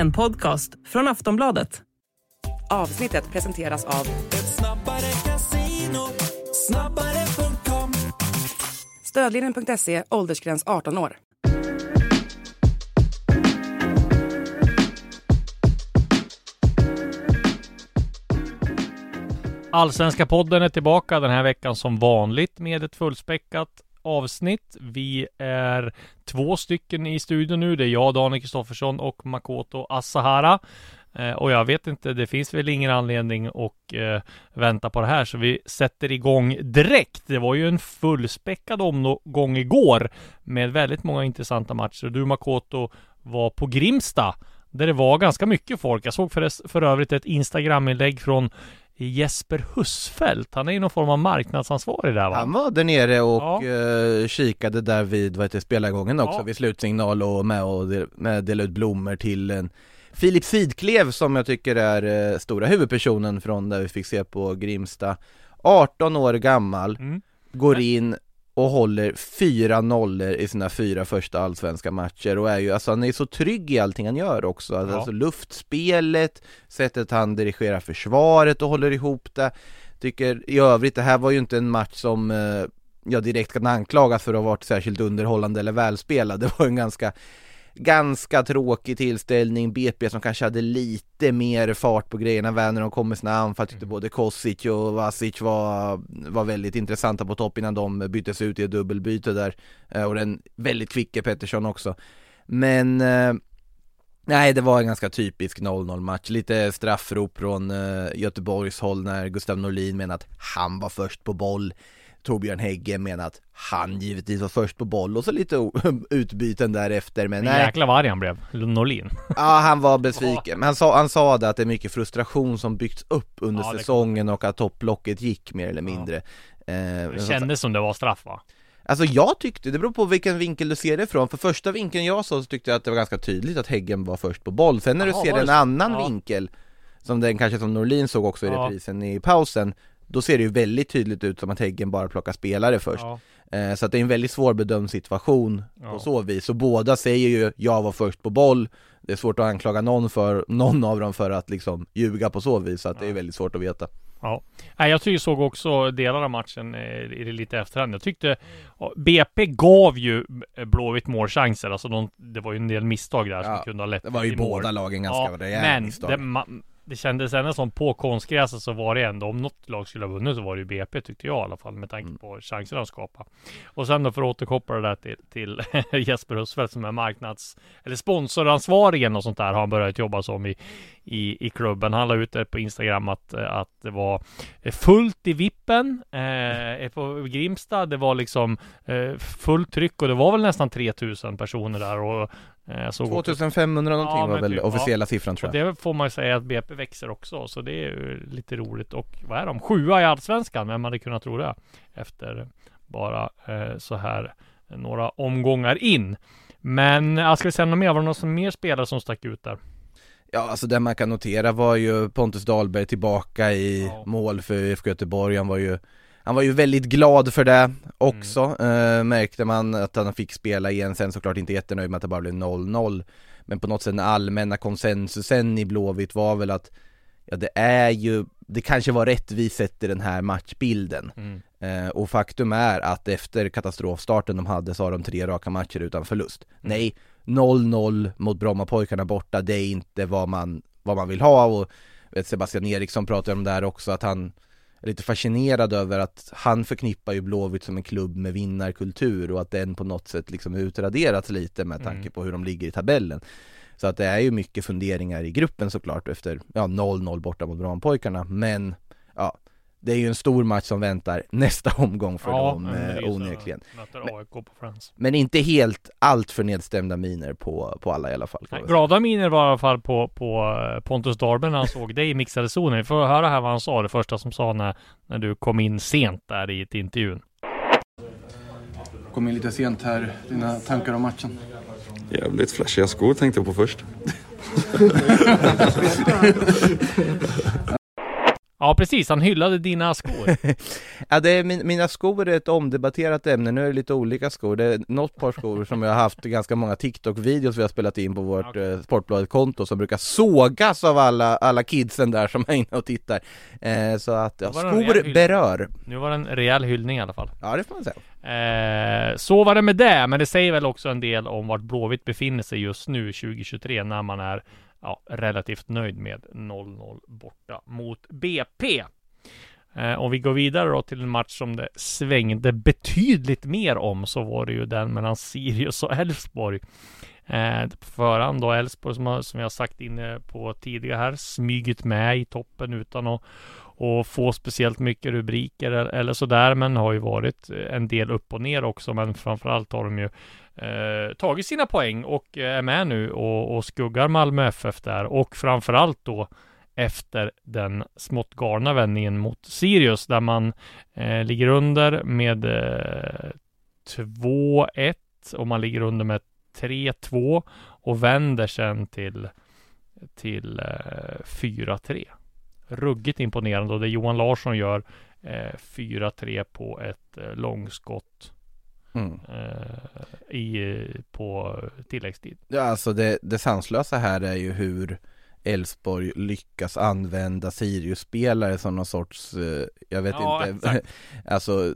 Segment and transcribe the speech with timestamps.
[0.00, 1.82] En podcast från Aftonbladet.
[2.70, 6.06] Avsnittet presenteras av Ett snabbare casino,
[6.68, 7.92] snabbare.com
[9.04, 11.16] Stödlinjen.se, åldersgräns 18 år.
[19.72, 23.68] Allsvenska podden är tillbaka den här veckan som vanligt med ett fullspäckat
[24.02, 24.76] avsnitt.
[24.80, 25.92] Vi är
[26.24, 27.76] två stycken i studion nu.
[27.76, 30.58] Det är jag, Daniel Kristoffersson och Makoto Asahara.
[31.12, 34.22] Eh, och jag vet inte, det finns väl ingen anledning att eh,
[34.54, 37.22] vänta på det här, så vi sätter igång direkt.
[37.26, 40.10] Det var ju en fullspäckad omgång igår
[40.42, 42.06] med väldigt många intressanta matcher.
[42.06, 42.90] Du Makoto
[43.22, 44.34] var på Grimsta
[44.70, 46.06] där det var ganska mycket folk.
[46.06, 48.50] Jag såg för, för övrigt ett Instagram-inlägg från
[49.08, 50.54] Jesper Husfeldt.
[50.54, 52.36] Han är ju någon form av marknadsansvarig där va?
[52.36, 53.62] Han var där nere och Ja.
[54.22, 56.42] eh, kikade där vid vad heter, spelargången också, Ja.
[56.42, 59.70] vid slutsignal och med och med dela ut blommor till en
[60.12, 64.54] Filip Sidklev som jag tycker är eh, stora huvudpersonen från där vi fick se på
[64.54, 65.16] Grimsta
[65.62, 67.20] 18 år gammal, Mm.
[67.52, 68.16] går in
[68.54, 73.04] och håller fyra nollor i sina fyra första allsvenska matcher och är ju, alltså han
[73.04, 74.94] är så trygg i allting han gör också, Ja.
[74.94, 79.50] alltså luftspelet, sättet han dirigerar försvaret och håller ihop det.
[80.00, 82.64] Tycker i övrigt, det här var ju inte en match som eh,
[83.04, 86.76] jag direkt kan anklagas för att ha varit särskilt underhållande eller välspelad, det var en
[86.76, 87.12] ganska
[87.74, 92.90] Ganska tråkig tillställning, BP som kanske hade lite mer fart på grejerna väl när de
[92.90, 97.58] kom med sina anfall, tyckte både Kosic och Vasic var, var väldigt intressanta på topp
[97.58, 99.56] innan de byttes ut i ett dubbelbyte där.
[99.88, 101.94] Eh, och den väldigt kvicke Pettersson också.
[102.46, 103.32] Men eh,
[104.24, 109.28] Nej det var en ganska typisk 0-0 match, lite straffrop från eh, Göteborgs håll när
[109.28, 111.74] Gustav Norlin menar att han var först på boll
[112.22, 115.70] Torbjörn Hägge menar att han givetvis var först på boll och så lite
[116.10, 119.10] utbyten därefter men En nej jäkla vad arg han blev, Norlin.
[119.36, 122.58] Ja han var besviken, men han sa, han sa det att det är mycket frustration
[122.58, 126.16] som byggts upp under Ja, säsongen och att topplocket gick mer eller mindre
[126.66, 128.40] eh, Det kändes som det var straff va?
[128.84, 132.04] Alltså jag tyckte, det beror på vilken vinkel du ser det ifrån, för första vinkeln
[132.04, 134.50] jag såg så tyckte jag att det var ganska tydligt att Häggen var först på
[134.50, 135.52] boll, sen när Jaha, du ser en så?
[135.52, 136.06] annan Ja.
[136.08, 136.50] vinkel,
[137.02, 138.64] som den kanske som Norlin såg också i Ja.
[138.64, 139.74] reprisen i pausen,
[140.12, 143.02] då ser det ju väldigt tydligt ut som att Häggen bara plockar spelare först.
[143.04, 143.58] Ja.
[143.58, 145.92] Eh, så att det är en väldigt svårbedömd situation Ja.
[145.92, 148.68] på så vis, så båda säger ju jag var först på boll,
[149.00, 152.40] det är svårt att anklaga någon för, någon av dem för att liksom ljuga på
[152.40, 153.14] så vis, så att det är Ja.
[153.14, 153.86] väldigt svårt att veta.
[154.22, 154.42] Ja.
[154.76, 156.80] Jag tycker jag såg också delar av matchen eh,
[157.12, 157.94] i det lite efterhand.
[157.94, 158.36] Jag tyckte
[158.78, 160.24] ja, BP gav ju
[160.66, 161.70] Blåvitt målchanser.
[161.70, 164.10] Alltså de, det var ju en del misstag där som Ja, kunde ha lett Det
[164.10, 164.48] var ju till mål.
[164.62, 166.10] båda lagen ganska Ja, rejäla misstag.
[166.10, 169.88] det, ma- det kändes ändå som på konstgräset så var det ändå, om något lag
[169.88, 172.08] skulle ha vunnit så var det ju BP tyckte jag i alla fall med tanke
[172.08, 172.18] Mm.
[172.18, 173.30] på chanserna de skapade.
[173.64, 175.60] Och sen då för att återkoppla det där till, till
[176.08, 180.46] Jesper Husfeldt som är marknads eller sponsoransvarigen och sånt där har han börjat jobba som
[180.46, 180.54] i,
[181.04, 181.92] i, i klubben.
[181.92, 184.22] Han la ut det på Instagram att, att det var
[184.72, 187.86] fullt i vippen eh, på Grimsta.
[187.86, 192.30] Det var liksom eh, fullt tryck och det var väl nästan 3000 personer där och
[192.70, 195.66] eh, jag såg också 2500 någonting Ja, var väl typ, officiella siffran tror och jag.
[195.66, 198.92] det får man ju säga att BP växer också, så det är ju lite roligt.
[198.94, 199.60] Och vad är de?
[199.60, 201.54] Sjua i Allsvenskan, vem hade kunnat tro det?
[201.94, 202.48] Efter
[202.86, 204.34] bara eh, så här
[204.68, 206.16] några omgångar in.
[206.60, 207.92] Men jag ska vi säga något mer?
[207.92, 209.58] Var det någon mer spelare som stack ut där?
[210.32, 214.02] Ja, alltså det man kan notera var ju Pontus Dahlberg tillbaka i Ja.
[214.06, 215.36] mål för IFK Göteborg.
[215.36, 215.78] Han var ju
[216.24, 220.70] han var ju väldigt glad för det också, eh, märkte man att han fick spela
[220.70, 223.04] igen, sen såklart inte jättenöjd med att det bara blev 0-0
[223.40, 226.70] Men på något sätt den allmänna konsensusen i Blåvitt var väl att
[227.30, 231.42] Ja det är ju, det kanske var rättvist sett i den här matchbilden Mm.
[231.62, 235.80] Eh, och faktum är att efter katastrofstarten de hade så har de tre raka matcher
[235.80, 236.44] utan förlust.
[236.44, 236.58] Mm.
[236.60, 236.94] Nej,
[237.24, 241.70] 0-0 mot Brommapojkarna borta, det är inte vad man, vad man vill ha och
[242.10, 244.32] vet, Sebastian Eriksson pratar om det här också, att han
[244.82, 249.50] lite fascinerad över att han förknippar ju Blåvitt som en klubb med vinnarkultur och att
[249.50, 252.12] den på något sätt liksom utraderats lite med tanke Mm.
[252.12, 253.20] på hur de ligger i tabellen.
[253.76, 257.58] Så att det är ju mycket funderingar i gruppen såklart efter, ja 0-0 borta mot
[257.58, 258.74] Brommapojkarna, men
[259.80, 263.02] det är ju en stor match som väntar nästa omgång för dem men det är
[263.02, 263.60] eh, onekligen.
[264.60, 264.92] Friends.
[264.96, 268.46] Men inte helt allt för nedstämda miner på, på alla i alla fall.
[268.50, 271.94] Nej, glada miner var i alla fall på, på eh, Pontus Dahlberg när han såg
[271.94, 272.78] dig i mixade zonen.
[272.78, 275.60] Vi får höra här vad han sa, det första som sa när, när du kom
[275.60, 277.22] in sent där i intervjun.
[279.14, 280.12] Kom in lite sent här.
[280.28, 281.38] Dina tankar om matchen?
[282.10, 283.84] Jävligt flashiga skor tänkte jag på först.
[288.60, 289.08] Ja, precis.
[289.08, 290.36] Han hyllade dina skor.
[291.08, 294.30] Ja, det är min, mina skor är ett omdebatterat ämne, nu är det lite olika
[294.30, 294.56] skor.
[294.56, 297.98] Det är något par skor som jag har haft ganska många TikTok-videos vi har spelat
[297.98, 298.72] in på vårt Okej.
[298.72, 303.20] eh, Sportbladet-konto som brukar sågas av alla, alla kidsen där som är inne och tittar.
[303.60, 305.68] Eh, så att, ja, skor berör.
[305.84, 307.30] Nu var det en rejäl hyllning i alla fall.
[307.42, 307.96] Ja, det får man säga.
[309.10, 311.60] Eh, så var det med det, men det säger väl också en del om vart
[311.60, 314.42] Blåvitt befinner sig just nu 2023 när man är
[314.80, 318.84] ja, relativt nöjd med 0-0 borta mot BP.
[319.74, 324.06] Eh, om vi går vidare då till en match som det svängde betydligt mer om
[324.06, 326.60] så var det ju den mellan Sirius och Elfsborg.
[327.30, 331.84] Eh, på förhand då Elfsborg som, har- som jag sagt inne på tidigare här smygit
[331.84, 333.22] med i toppen utan att
[333.82, 338.40] och få speciellt mycket rubriker eller, sådär men har ju varit en del upp och
[338.40, 340.04] ner också men framförallt har de ju
[340.56, 345.04] eh, tagit sina poäng och eh, är med nu och, och skuggar Malmö FF där
[345.04, 346.28] och framförallt då
[346.74, 350.52] efter den smått galna vändningen mot Sirius där man
[350.94, 353.30] eh, ligger under med eh,
[353.96, 354.94] 2-1
[355.36, 356.20] och man ligger under med
[356.54, 357.42] 3-2
[357.82, 359.28] och vänder sen till
[360.14, 362.04] till eh, 4-3.
[362.68, 364.82] Ruggigt imponerande och det Johan Larsson gör
[365.22, 368.32] eh, 4-3 på ett eh, långskott
[368.94, 369.20] Mm.
[369.28, 371.58] eh, i, på
[371.88, 372.38] tilläggstid.
[372.48, 374.98] Ja, alltså det, det sanslösa här är ju hur
[375.44, 380.88] Elfsborg lyckas använda Sirius-spelare som någon sorts, eh, jag vet Ja, inte, exakt.
[381.24, 381.74] alltså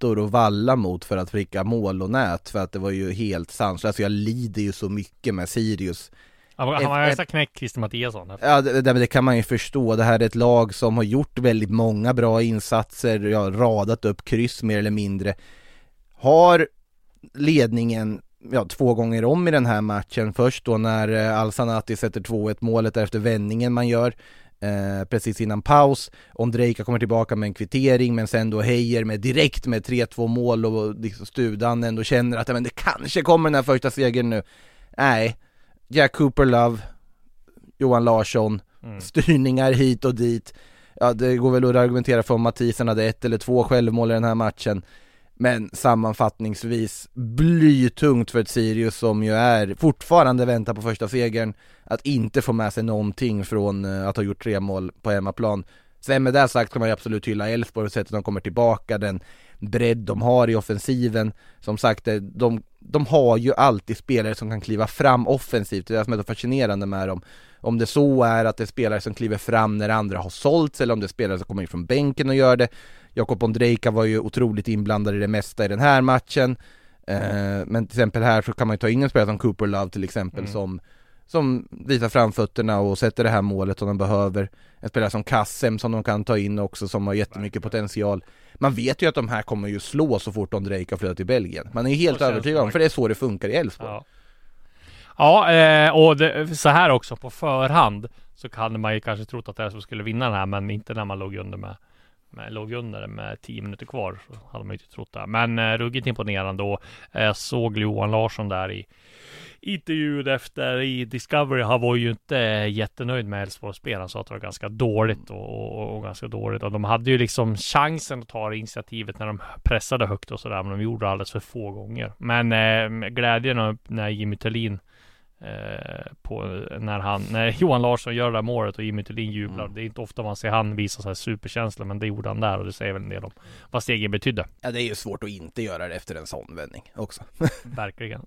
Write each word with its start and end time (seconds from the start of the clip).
plattor 0.00 0.18
och 0.18 0.30
valla 0.30 0.76
mot 0.76 1.04
för 1.04 1.16
att 1.16 1.30
pricka 1.32 1.64
mål 1.64 2.02
och 2.02 2.10
nät 2.10 2.48
för 2.48 2.58
att 2.58 2.72
det 2.72 2.78
var 2.78 2.90
ju 2.90 3.12
helt 3.12 3.50
sanslöst. 3.50 3.84
Alltså 3.84 4.02
jag 4.02 4.12
lider 4.12 4.62
ju 4.62 4.72
så 4.72 4.88
mycket 4.88 5.34
med 5.34 5.48
Sirius. 5.48 6.10
Han, 6.56 6.66
var- 6.68 6.76
Ett- 6.76 6.82
han 6.82 6.92
har 6.92 7.02
ett- 7.02 7.08
nästan 7.08 7.26
knäckt 7.26 7.58
Christer 7.58 7.80
Mattiasson. 7.80 8.32
Ja, 8.40 8.60
det, 8.60 8.82
det, 8.82 8.92
det 8.92 9.06
kan 9.06 9.24
man 9.24 9.36
ju 9.36 9.42
förstå. 9.42 9.96
Det 9.96 10.04
här 10.04 10.20
är 10.20 10.26
ett 10.26 10.34
lag 10.34 10.74
som 10.74 10.96
har 10.96 11.04
gjort 11.04 11.38
väldigt 11.38 11.70
många 11.70 12.14
bra 12.14 12.42
insatser, 12.42 13.20
ja, 13.20 13.50
radat 13.50 14.04
upp 14.04 14.24
kryss 14.24 14.62
mer 14.62 14.78
eller 14.78 14.90
mindre. 14.90 15.34
Har 16.14 16.68
ledningen 17.34 18.20
ja, 18.52 18.64
två 18.64 18.94
gånger 18.94 19.24
om 19.24 19.48
i 19.48 19.50
den 19.50 19.66
här 19.66 19.80
matchen. 19.80 20.32
Först 20.32 20.64
då 20.64 20.78
när 20.78 21.08
eh, 21.08 21.40
Al-Sanati 21.40 21.96
sätter 21.96 22.20
2-1 22.20 22.56
målet 22.60 22.96
efter 22.96 23.18
vändningen 23.18 23.72
man 23.72 23.88
gör 23.88 24.14
eh, 24.60 25.04
precis 25.04 25.40
innan 25.40 25.62
paus. 25.62 26.10
Ondrejka 26.34 26.84
kommer 26.84 26.98
tillbaka 26.98 27.36
med 27.36 27.46
en 27.46 27.54
kvittering 27.54 28.14
men 28.14 28.26
sen 28.26 28.50
då 28.50 28.60
Heijer 28.60 29.04
med 29.04 29.20
direkt 29.20 29.66
med 29.66 29.86
3-2 29.86 30.26
mål 30.26 30.66
och 30.66 30.94
liksom 30.94 31.26
Studan 31.26 31.84
ändå 31.84 32.02
känner 32.02 32.36
att 32.38 32.48
men 32.48 32.62
det 32.62 32.74
kanske 32.74 33.22
kommer 33.22 33.50
den 33.50 33.54
här 33.54 33.62
första 33.62 33.90
segern 33.90 34.30
nu. 34.30 34.42
Nej, 34.96 35.36
Jack 35.88 36.12
Cooper 36.12 36.44
Love, 36.44 36.78
Johan 37.78 38.04
Larsson, 38.04 38.60
Mm. 38.82 39.00
styrningar 39.00 39.72
hit 39.72 40.04
och 40.04 40.14
dit. 40.14 40.54
Ja, 40.94 41.12
det 41.12 41.36
går 41.36 41.50
väl 41.50 41.64
att 41.64 41.76
argumentera 41.76 42.22
för 42.22 42.34
om 42.34 42.42
Mathisen 42.42 42.88
hade 42.88 43.04
ett 43.04 43.24
eller 43.24 43.38
två 43.38 43.64
självmål 43.64 44.10
i 44.10 44.14
den 44.14 44.24
här 44.24 44.34
matchen. 44.34 44.82
Men 45.42 45.70
sammanfattningsvis 45.72 47.08
blytungt 47.12 48.30
för 48.30 48.40
ett 48.40 48.48
Sirius 48.48 48.96
som 48.96 49.22
ju 49.22 49.32
är 49.32 49.74
fortfarande 49.74 50.44
väntar 50.44 50.74
på 50.74 50.82
första 50.82 51.08
segern 51.08 51.54
att 51.84 52.06
inte 52.06 52.42
få 52.42 52.52
med 52.52 52.72
sig 52.72 52.82
någonting 52.82 53.44
från 53.44 53.84
eh, 53.84 54.08
att 54.08 54.16
ha 54.16 54.24
gjort 54.24 54.42
tre 54.42 54.60
mål 54.60 54.92
på 55.02 55.10
hemmaplan. 55.10 55.64
Sen 56.00 56.22
med 56.22 56.34
det 56.34 56.48
sagt 56.48 56.72
kan 56.72 56.80
man 56.80 56.88
ju 56.88 56.92
absolut 56.92 57.28
hylla 57.28 57.48
Elfsborg 57.48 57.86
och 57.86 57.92
sättet 57.92 58.12
de 58.12 58.22
kommer 58.22 58.40
tillbaka, 58.40 58.98
den 58.98 59.20
bredd 59.58 59.98
de 59.98 60.22
har 60.22 60.50
i 60.50 60.54
offensiven. 60.54 61.32
Som 61.60 61.78
sagt, 61.78 62.08
eh, 62.08 62.14
de, 62.14 62.62
de 62.78 63.06
har 63.06 63.36
ju 63.36 63.54
alltid 63.54 63.96
spelare 63.96 64.34
som 64.34 64.50
kan 64.50 64.60
kliva 64.60 64.86
fram 64.86 65.28
offensivt, 65.28 65.86
det 65.86 65.94
är 65.94 65.98
det 65.98 66.04
som 66.04 66.12
är 66.12 66.16
så 66.16 66.24
fascinerande 66.24 66.86
med 66.86 67.08
dem. 67.08 67.22
Om 67.60 67.78
det 67.78 67.86
så 67.86 68.22
är 68.22 68.44
att 68.44 68.56
det 68.56 68.64
är 68.64 68.66
spelare 68.66 69.00
som 69.00 69.14
kliver 69.14 69.38
fram 69.38 69.78
när 69.78 69.88
andra 69.88 70.18
har 70.18 70.30
sålts 70.30 70.80
eller 70.80 70.92
om 70.92 71.00
det 71.00 71.06
är 71.06 71.08
spelare 71.08 71.38
som 71.38 71.46
kommer 71.46 71.62
in 71.62 71.68
från 71.68 71.86
bänken 71.86 72.28
och 72.28 72.34
gör 72.34 72.56
det. 72.56 72.68
Jakob 73.14 73.42
Ondrejka 73.42 73.90
var 73.90 74.04
ju 74.04 74.18
otroligt 74.18 74.68
inblandad 74.68 75.14
i 75.14 75.18
det 75.18 75.28
mesta 75.28 75.64
i 75.64 75.68
den 75.68 75.80
här 75.80 76.02
matchen. 76.02 76.56
Eh, 77.06 77.66
men 77.66 77.86
till 77.86 77.98
exempel 77.98 78.22
här 78.22 78.42
så 78.42 78.52
kan 78.52 78.66
man 78.66 78.74
ju 78.74 78.78
ta 78.78 78.88
in 78.88 79.02
en 79.02 79.10
spelare 79.10 79.26
som 79.26 79.38
Cooper 79.38 79.66
Love 79.66 79.90
till 79.90 80.04
exempel 80.04 80.40
Mm. 80.40 80.52
som 80.52 80.80
som 81.26 81.68
visar 81.70 82.08
framfötterna 82.08 82.80
och 82.80 82.98
sätter 82.98 83.24
det 83.24 83.30
här 83.30 83.42
målet 83.42 83.78
som 83.78 83.88
de 83.88 83.98
behöver. 83.98 84.50
En 84.80 84.88
spelare 84.88 85.10
som 85.10 85.24
Kassem 85.24 85.78
som 85.78 85.92
de 85.92 86.02
kan 86.02 86.24
ta 86.24 86.38
in 86.38 86.58
också 86.58 86.88
som 86.88 87.06
har 87.06 87.14
jättemycket 87.14 87.62
potential. 87.62 88.24
Man 88.54 88.74
vet 88.74 89.02
ju 89.02 89.08
att 89.08 89.14
de 89.14 89.28
här 89.28 89.42
kommer 89.42 89.68
ju 89.68 89.80
slå 89.80 90.18
så 90.18 90.32
fort 90.32 90.54
Ondrejka 90.54 90.96
flyttar 90.96 91.14
till 91.14 91.26
Belgien. 91.26 91.68
Man 91.72 91.86
är 91.86 91.90
ju 91.90 91.96
helt 91.96 92.20
övertygad 92.20 92.62
om, 92.62 92.72
för 92.72 92.78
det 92.78 92.84
är 92.84 92.88
så 92.88 93.08
det 93.08 93.14
funkar 93.14 93.48
i 93.48 93.54
Elfsborg. 93.54 93.90
Ja, 93.90 94.04
ja 95.18 95.52
eh, 95.52 95.96
och 95.96 96.16
det, 96.16 96.56
så 96.56 96.68
här 96.68 96.90
också 96.90 97.16
på 97.16 97.30
förhand 97.30 98.06
så 98.34 98.48
kan 98.48 98.80
man 98.80 98.94
ju 98.94 99.00
kanske 99.00 99.24
trott 99.24 99.48
att 99.48 99.58
Elfsborg 99.60 99.82
skulle 99.82 100.02
vinna 100.02 100.24
den 100.24 100.34
här 100.34 100.46
men 100.46 100.70
inte 100.70 100.94
när 100.94 101.04
man 101.04 101.18
låg 101.18 101.34
under 101.36 101.58
med 101.58 101.76
med, 102.30 102.52
låg 102.52 102.72
under 102.72 103.06
med 103.06 103.40
10 103.42 103.62
minuter 103.62 103.86
kvar 103.86 104.18
så 104.26 104.34
hade 104.52 104.64
man 104.64 104.74
ju 104.76 104.78
inte 104.82 104.94
trott 104.94 105.12
det. 105.12 105.26
Men 105.26 105.58
eh, 105.58 105.78
ruggigt 105.78 106.06
imponerande 106.06 106.62
och 106.62 106.82
eh, 107.12 107.24
jag 107.24 107.36
såg 107.36 107.78
Johan 107.78 108.10
Larsson 108.10 108.48
där 108.48 108.72
i 108.72 108.86
intervjun 109.60 110.28
efter 110.28 110.80
i 110.80 111.04
Discovery. 111.04 111.62
Han 111.62 111.80
var 111.80 111.96
ju 111.96 112.10
inte 112.10 112.38
eh, 112.38 112.68
jättenöjd 112.70 113.26
med 113.26 113.42
Elfsborgs 113.42 113.76
spel. 113.76 114.00
Han 114.00 114.08
sa 114.08 114.20
att 114.20 114.26
det 114.26 114.34
var 114.34 114.40
ganska 114.40 114.68
dåligt 114.68 115.30
och, 115.30 115.78
och, 115.78 115.96
och 115.96 116.02
ganska 116.02 116.28
dåligt. 116.28 116.62
Och 116.62 116.72
de 116.72 116.84
hade 116.84 117.10
ju 117.10 117.18
liksom 117.18 117.56
chansen 117.56 118.22
att 118.22 118.28
ta 118.28 118.54
initiativet 118.54 119.18
när 119.18 119.26
de 119.26 119.40
pressade 119.62 120.06
högt 120.06 120.30
och 120.30 120.40
sådär. 120.40 120.62
Men 120.62 120.72
de 120.72 120.82
gjorde 120.82 121.08
alldeles 121.08 121.30
för 121.30 121.40
få 121.40 121.70
gånger. 121.70 122.12
Men 122.18 122.52
eh, 122.52 123.08
glädjen 123.08 123.78
när 123.88 124.08
Jimmy 124.08 124.36
Thelin 124.36 124.72
eh, 124.74 124.80
på 126.22 126.42
när 126.80 126.98
han, 126.98 127.22
när 127.30 127.48
Johan 127.60 127.82
Larsson 127.82 128.14
gör 128.14 128.30
det 128.30 128.36
där 128.36 128.42
målet 128.42 128.78
och 128.78 128.84
Jimmy 128.84 129.04
Thelin 129.04 129.32
jublar. 129.32 129.64
Mm. 129.64 129.74
Det 129.74 129.82
är 129.82 129.84
inte 129.84 130.00
ofta 130.00 130.22
man 130.22 130.36
ser 130.36 130.50
han 130.50 130.76
visa 130.76 131.02
så 131.02 131.08
här 131.08 131.14
superkänsla, 131.14 131.84
men 131.84 131.98
det 131.98 132.06
gjorde 132.06 132.28
han 132.28 132.40
där 132.40 132.58
och 132.58 132.64
det 132.64 132.72
säger 132.72 132.92
väl 132.92 133.02
en 133.02 133.08
del 133.08 133.24
om 133.24 133.32
vad 133.70 133.82
stegen 133.82 134.10
betydde. 134.10 134.46
Ja, 134.60 134.70
det 134.70 134.82
är 134.82 134.86
ju 134.86 134.94
svårt 134.94 135.22
att 135.22 135.30
inte 135.30 135.62
göra 135.62 135.88
det 135.88 135.94
efter 135.94 136.14
en 136.14 136.26
sån 136.26 136.56
vändning 136.56 136.92
också. 136.94 137.22
Verkligen. 137.64 138.26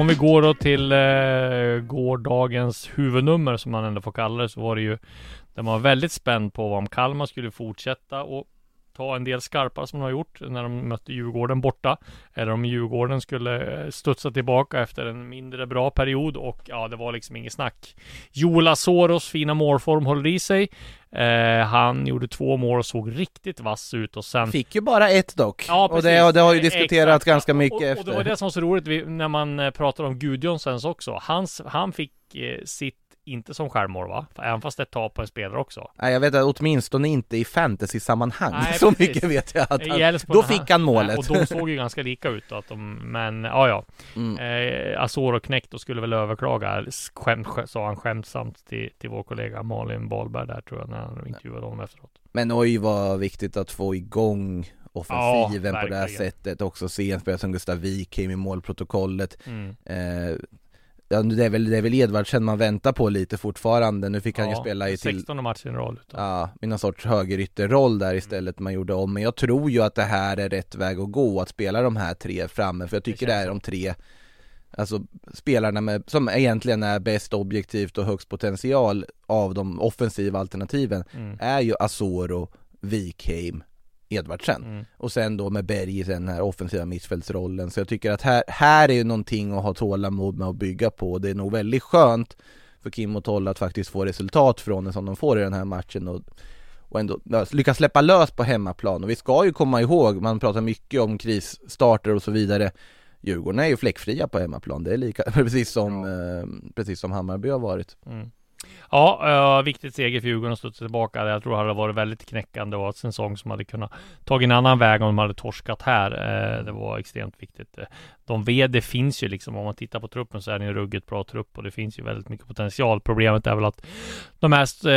Om 0.00 0.06
vi 0.06 0.14
går 0.14 0.42
då 0.42 0.54
till 0.54 0.92
eh, 0.92 1.86
gårdagens 1.86 2.90
huvudnummer 2.94 3.56
som 3.56 3.72
man 3.72 3.84
ändå 3.84 4.00
får 4.00 4.12
kalla 4.12 4.42
det 4.42 4.48
så 4.48 4.60
var 4.60 4.76
det 4.76 4.82
ju 4.82 4.98
där 5.54 5.62
man 5.62 5.72
var 5.74 5.78
väldigt 5.78 6.12
spänd 6.12 6.54
på 6.54 6.74
om 6.74 6.86
Kalmar 6.86 7.26
skulle 7.26 7.50
fortsätta 7.50 8.22
och 8.22 8.44
ta 8.96 9.16
en 9.16 9.24
del 9.24 9.40
skarpar 9.40 9.86
som 9.86 9.98
de 9.98 10.02
har 10.02 10.10
gjort 10.10 10.40
när 10.40 10.62
de 10.62 10.88
mötte 10.88 11.12
Djurgården 11.12 11.60
borta. 11.60 11.96
Eller 12.34 12.52
om 12.52 12.64
Djurgården 12.64 13.20
skulle 13.20 13.82
eh, 13.84 13.90
studsa 13.90 14.30
tillbaka 14.30 14.80
efter 14.80 15.06
en 15.06 15.28
mindre 15.28 15.66
bra 15.66 15.90
period 15.90 16.36
och 16.36 16.60
ja, 16.64 16.88
det 16.88 16.96
var 16.96 17.12
liksom 17.12 17.36
inget 17.36 17.52
snack. 17.52 17.96
Joel 18.32 18.68
Asoros 18.68 19.28
fina 19.28 19.54
målform 19.54 20.06
håller 20.06 20.26
i 20.26 20.38
sig. 20.38 20.68
Eh, 21.12 21.66
han 21.66 22.06
gjorde 22.06 22.28
två 22.28 22.56
mål 22.56 22.78
och 22.78 22.86
såg 22.86 23.18
riktigt 23.18 23.60
vass 23.60 23.94
ut 23.94 24.16
och 24.16 24.24
sen 24.24 24.52
Fick 24.52 24.74
ju 24.74 24.80
bara 24.80 25.10
ett 25.10 25.36
dock. 25.36 25.64
Ja, 25.68 25.84
och 25.84 25.90
precis. 25.90 26.04
det, 26.04 26.22
och 26.22 26.32
det 26.32 26.40
har 26.40 26.54
ju 26.54 26.60
diskuterats 26.60 27.16
exakt. 27.16 27.24
ganska 27.24 27.54
mycket 27.54 27.76
och, 27.76 27.82
och, 27.82 27.88
efter. 27.88 28.00
Och 28.00 28.10
det 28.10 28.16
var 28.16 28.24
det 28.24 28.36
som 28.36 28.46
var 28.46 28.50
så 28.50 28.60
roligt 28.60 29.08
när 29.08 29.28
man 29.28 29.60
eh, 29.60 29.70
pratar 29.70 30.04
om 30.04 30.18
Gudjonssons 30.18 30.84
också. 30.84 31.18
Hans, 31.22 31.62
han 31.66 31.92
fick 31.92 32.34
eh, 32.34 32.64
sitt, 32.64 33.09
inte 33.24 33.54
som 33.54 33.70
självmål 33.70 34.08
va? 34.08 34.26
Även 34.38 34.60
fast 34.60 34.76
det 34.76 34.84
tar 34.84 35.08
på 35.08 35.20
en 35.22 35.26
spelare 35.28 35.58
också. 35.58 35.90
Nej 35.94 36.12
jag 36.12 36.20
vet 36.20 36.34
att 36.34 36.60
åtminstone 36.60 37.08
inte 37.08 37.36
i 37.36 37.44
fantasy-sammanhang. 37.44 38.52
Nej, 38.52 38.72
så 38.78 38.90
precis. 38.90 39.08
mycket 39.08 39.30
vet 39.30 39.54
jag 39.54 39.66
att 39.70 39.86
han, 39.88 40.18
Då 40.26 40.42
fick 40.42 40.70
han 40.70 40.82
målet. 40.82 41.18
Och 41.18 41.24
de 41.24 41.46
såg 41.46 41.70
ju 41.70 41.76
ganska 41.76 42.02
lika 42.02 42.28
ut 42.28 42.44
då, 42.48 42.56
att 42.56 42.68
de, 42.68 42.94
men 42.94 43.44
ja 43.44 43.68
ja. 43.68 43.84
Mm. 44.16 44.38
Eh, 44.38 45.02
Azor 45.02 45.34
och 45.34 45.44
Knekt 45.44 45.74
och 45.74 45.80
skulle 45.80 46.00
väl 46.00 46.12
överklaga, 46.12 46.84
skämt, 47.14 47.46
skä- 47.46 47.66
sa 47.66 47.86
han 47.86 47.96
skämtsamt 47.96 48.66
till, 48.66 48.90
till 48.98 49.10
vår 49.10 49.22
kollega 49.22 49.62
Malin 49.62 50.08
Wahlberg 50.08 50.46
där 50.46 50.60
tror 50.60 50.80
jag, 50.80 50.88
när 50.88 50.98
han 50.98 51.26
intervjuade 51.26 51.66
honom 51.66 51.80
efteråt. 51.80 52.10
Men 52.32 52.52
oj 52.52 52.78
vad 52.78 53.18
viktigt 53.18 53.56
att 53.56 53.70
få 53.70 53.94
igång 53.94 54.66
offensiven 54.92 55.74
Ja, 55.74 55.80
på 55.80 55.88
det 55.88 55.96
här 55.96 56.08
sättet. 56.08 56.62
Också 56.62 56.88
se 56.88 57.12
en 57.12 57.20
spelare 57.20 57.38
som 57.38 57.52
Gustav 57.52 57.76
Wikheim 57.76 58.30
i 58.30 58.36
målprotokollet. 58.36 59.38
Mm. 59.46 59.76
Eh, 59.84 60.36
ja, 61.10 61.22
det, 61.22 61.44
är 61.44 61.50
väl, 61.50 61.70
det 61.70 61.76
är 61.76 61.82
väl 61.82 61.94
Edvardsen 61.94 62.44
man 62.44 62.58
väntar 62.58 62.92
på 62.92 63.08
lite 63.08 63.36
fortfarande. 63.36 64.08
Nu 64.08 64.20
fick 64.20 64.38
han 64.38 64.48
ju 64.48 64.54
Ja, 64.54 64.60
spela 64.60 64.88
i 64.88 64.96
till 64.96 65.14
16 65.16 65.42
matcher 65.42 65.66
i 65.68 65.70
rad 65.70 65.98
utav. 66.08 66.20
Ja, 66.20 66.50
i 66.62 66.66
någon 66.66 66.78
sorts 66.78 67.04
högerytterroll 67.04 67.98
där 67.98 68.14
istället 68.14 68.58
man 68.58 68.72
gjorde 68.72 68.94
om. 68.94 69.12
Men 69.12 69.22
jag 69.22 69.36
tror 69.36 69.70
ju 69.70 69.82
att 69.82 69.94
det 69.94 70.02
här 70.02 70.36
är 70.36 70.48
rätt 70.48 70.74
väg 70.74 71.00
att 71.00 71.12
gå, 71.12 71.40
att 71.40 71.48
spela 71.48 71.82
de 71.82 71.96
här 71.96 72.14
tre 72.14 72.48
framme. 72.48 72.88
För 72.88 72.96
jag 72.96 73.04
tycker 73.04 73.26
det, 73.26 73.32
känns 73.32 73.42
är 73.42 73.46
så. 73.46 73.52
de 73.52 73.60
tre 73.60 73.94
Alltså 74.76 75.00
spelarna 75.34 75.80
med, 75.80 76.02
som 76.06 76.28
egentligen 76.28 76.82
är 76.82 76.98
bäst 77.00 77.34
objektivt 77.34 77.98
och 77.98 78.04
högst 78.04 78.28
potential 78.28 79.04
av 79.26 79.54
de 79.54 79.80
offensiva 79.80 80.38
alternativen 80.38 81.04
Mm. 81.14 81.36
är 81.40 81.60
ju 81.60 81.74
Asoro, 81.80 82.48
Wikheim, 82.80 83.62
Edvardsen. 84.10 84.64
Mm. 84.64 84.84
Och 84.96 85.12
sen 85.12 85.36
då 85.36 85.50
med 85.50 85.64
Berg 85.64 86.00
i 86.00 86.02
den 86.02 86.28
här 86.28 86.40
offensiva 86.40 86.84
mittfältsrollen. 86.84 87.70
Så 87.70 87.80
jag 87.80 87.88
tycker 87.88 88.10
att 88.12 88.22
här, 88.22 88.42
här 88.48 88.88
är 88.88 88.92
ju 88.92 89.04
någonting 89.04 89.52
att 89.52 89.62
ha 89.62 89.74
tålamod 89.74 90.38
med 90.38 90.48
att 90.48 90.56
bygga 90.56 90.90
på. 90.90 91.18
Det 91.18 91.30
är 91.30 91.34
nog 91.34 91.52
väldigt 91.52 91.82
skönt 91.82 92.36
för 92.82 92.90
Kim 92.90 93.16
och 93.16 93.24
Tolle 93.24 93.50
att 93.50 93.58
faktiskt 93.58 93.90
få 93.90 94.04
resultat 94.04 94.60
från 94.60 94.84
det 94.84 94.92
som 94.92 95.04
de 95.04 95.16
får 95.16 95.38
i 95.38 95.42
den 95.42 95.52
här 95.52 95.64
matchen 95.64 96.08
och, 96.08 96.22
och 96.78 97.00
ändå 97.00 97.20
ja, 97.24 97.46
lyckas 97.52 97.76
släppa 97.76 98.00
lös 98.00 98.30
på 98.30 98.42
hemmaplan. 98.42 99.04
Och 99.04 99.10
vi 99.10 99.16
ska 99.16 99.44
ju 99.44 99.52
komma 99.52 99.80
ihåg, 99.80 100.22
man 100.22 100.40
pratar 100.40 100.60
mycket 100.60 101.00
om 101.00 101.18
krisstarter 101.18 102.14
och 102.14 102.22
så 102.22 102.30
vidare. 102.30 102.70
Djurgården 103.20 103.60
är 103.60 103.66
ju 103.66 103.76
fläckfria 103.76 104.28
på 104.28 104.38
hemmaplan, 104.38 104.84
det 104.84 104.92
är 104.92 104.96
lika, 104.96 105.22
precis 105.32 105.70
som, 105.70 106.04
eh, 106.04 106.72
precis 106.74 107.00
som 107.00 107.12
Hammarby 107.12 107.48
har 107.48 107.58
varit. 107.58 107.96
Mm. 108.06 108.30
Ja, 108.90 109.58
uh, 109.58 109.64
viktigt 109.64 109.94
seger 109.94 110.20
för 110.20 110.28
Djurgården 110.28 110.52
att 110.52 110.58
studsa 110.58 110.84
tillbaka. 110.84 111.26
Jag 111.26 111.42
tror 111.42 111.52
det 111.52 111.58
hade 111.58 111.72
varit 111.72 111.96
väldigt 111.96 112.26
knäckande 112.26 112.76
och 112.76 112.86
en 112.86 112.92
säsong 112.92 113.36
som 113.36 113.50
hade 113.50 113.64
kunnat 113.64 113.92
tagit 114.24 114.46
en 114.46 114.52
annan 114.52 114.78
väg 114.78 115.02
om 115.02 115.06
de 115.06 115.18
hade 115.18 115.34
torskat 115.34 115.82
här. 115.82 116.10
Uh, 116.12 116.64
det 116.64 116.72
var 116.72 116.98
extremt 116.98 117.34
viktigt. 117.38 117.78
Eh, 117.78 117.84
de 118.26 118.44
VD 118.44 118.72
det 118.72 118.80
finns 118.80 119.22
ju 119.22 119.28
liksom, 119.28 119.56
om 119.56 119.64
man 119.64 119.74
tittar 119.74 120.00
på 120.00 120.08
truppen 120.08 120.42
så 120.42 120.50
är 120.50 120.58
det 120.58 120.64
en 120.64 120.74
ruggigt 120.74 121.06
bra 121.06 121.24
trupp 121.24 121.58
och 121.58 121.62
det 121.62 121.70
finns 121.70 121.98
ju 121.98 122.02
väldigt 122.02 122.28
mycket 122.28 122.46
potential. 122.46 123.00
Problemet 123.00 123.46
är 123.46 123.54
väl 123.54 123.64
att 123.64 123.86
de 124.38 124.50
mest 124.50 124.84
uh, 124.84 124.90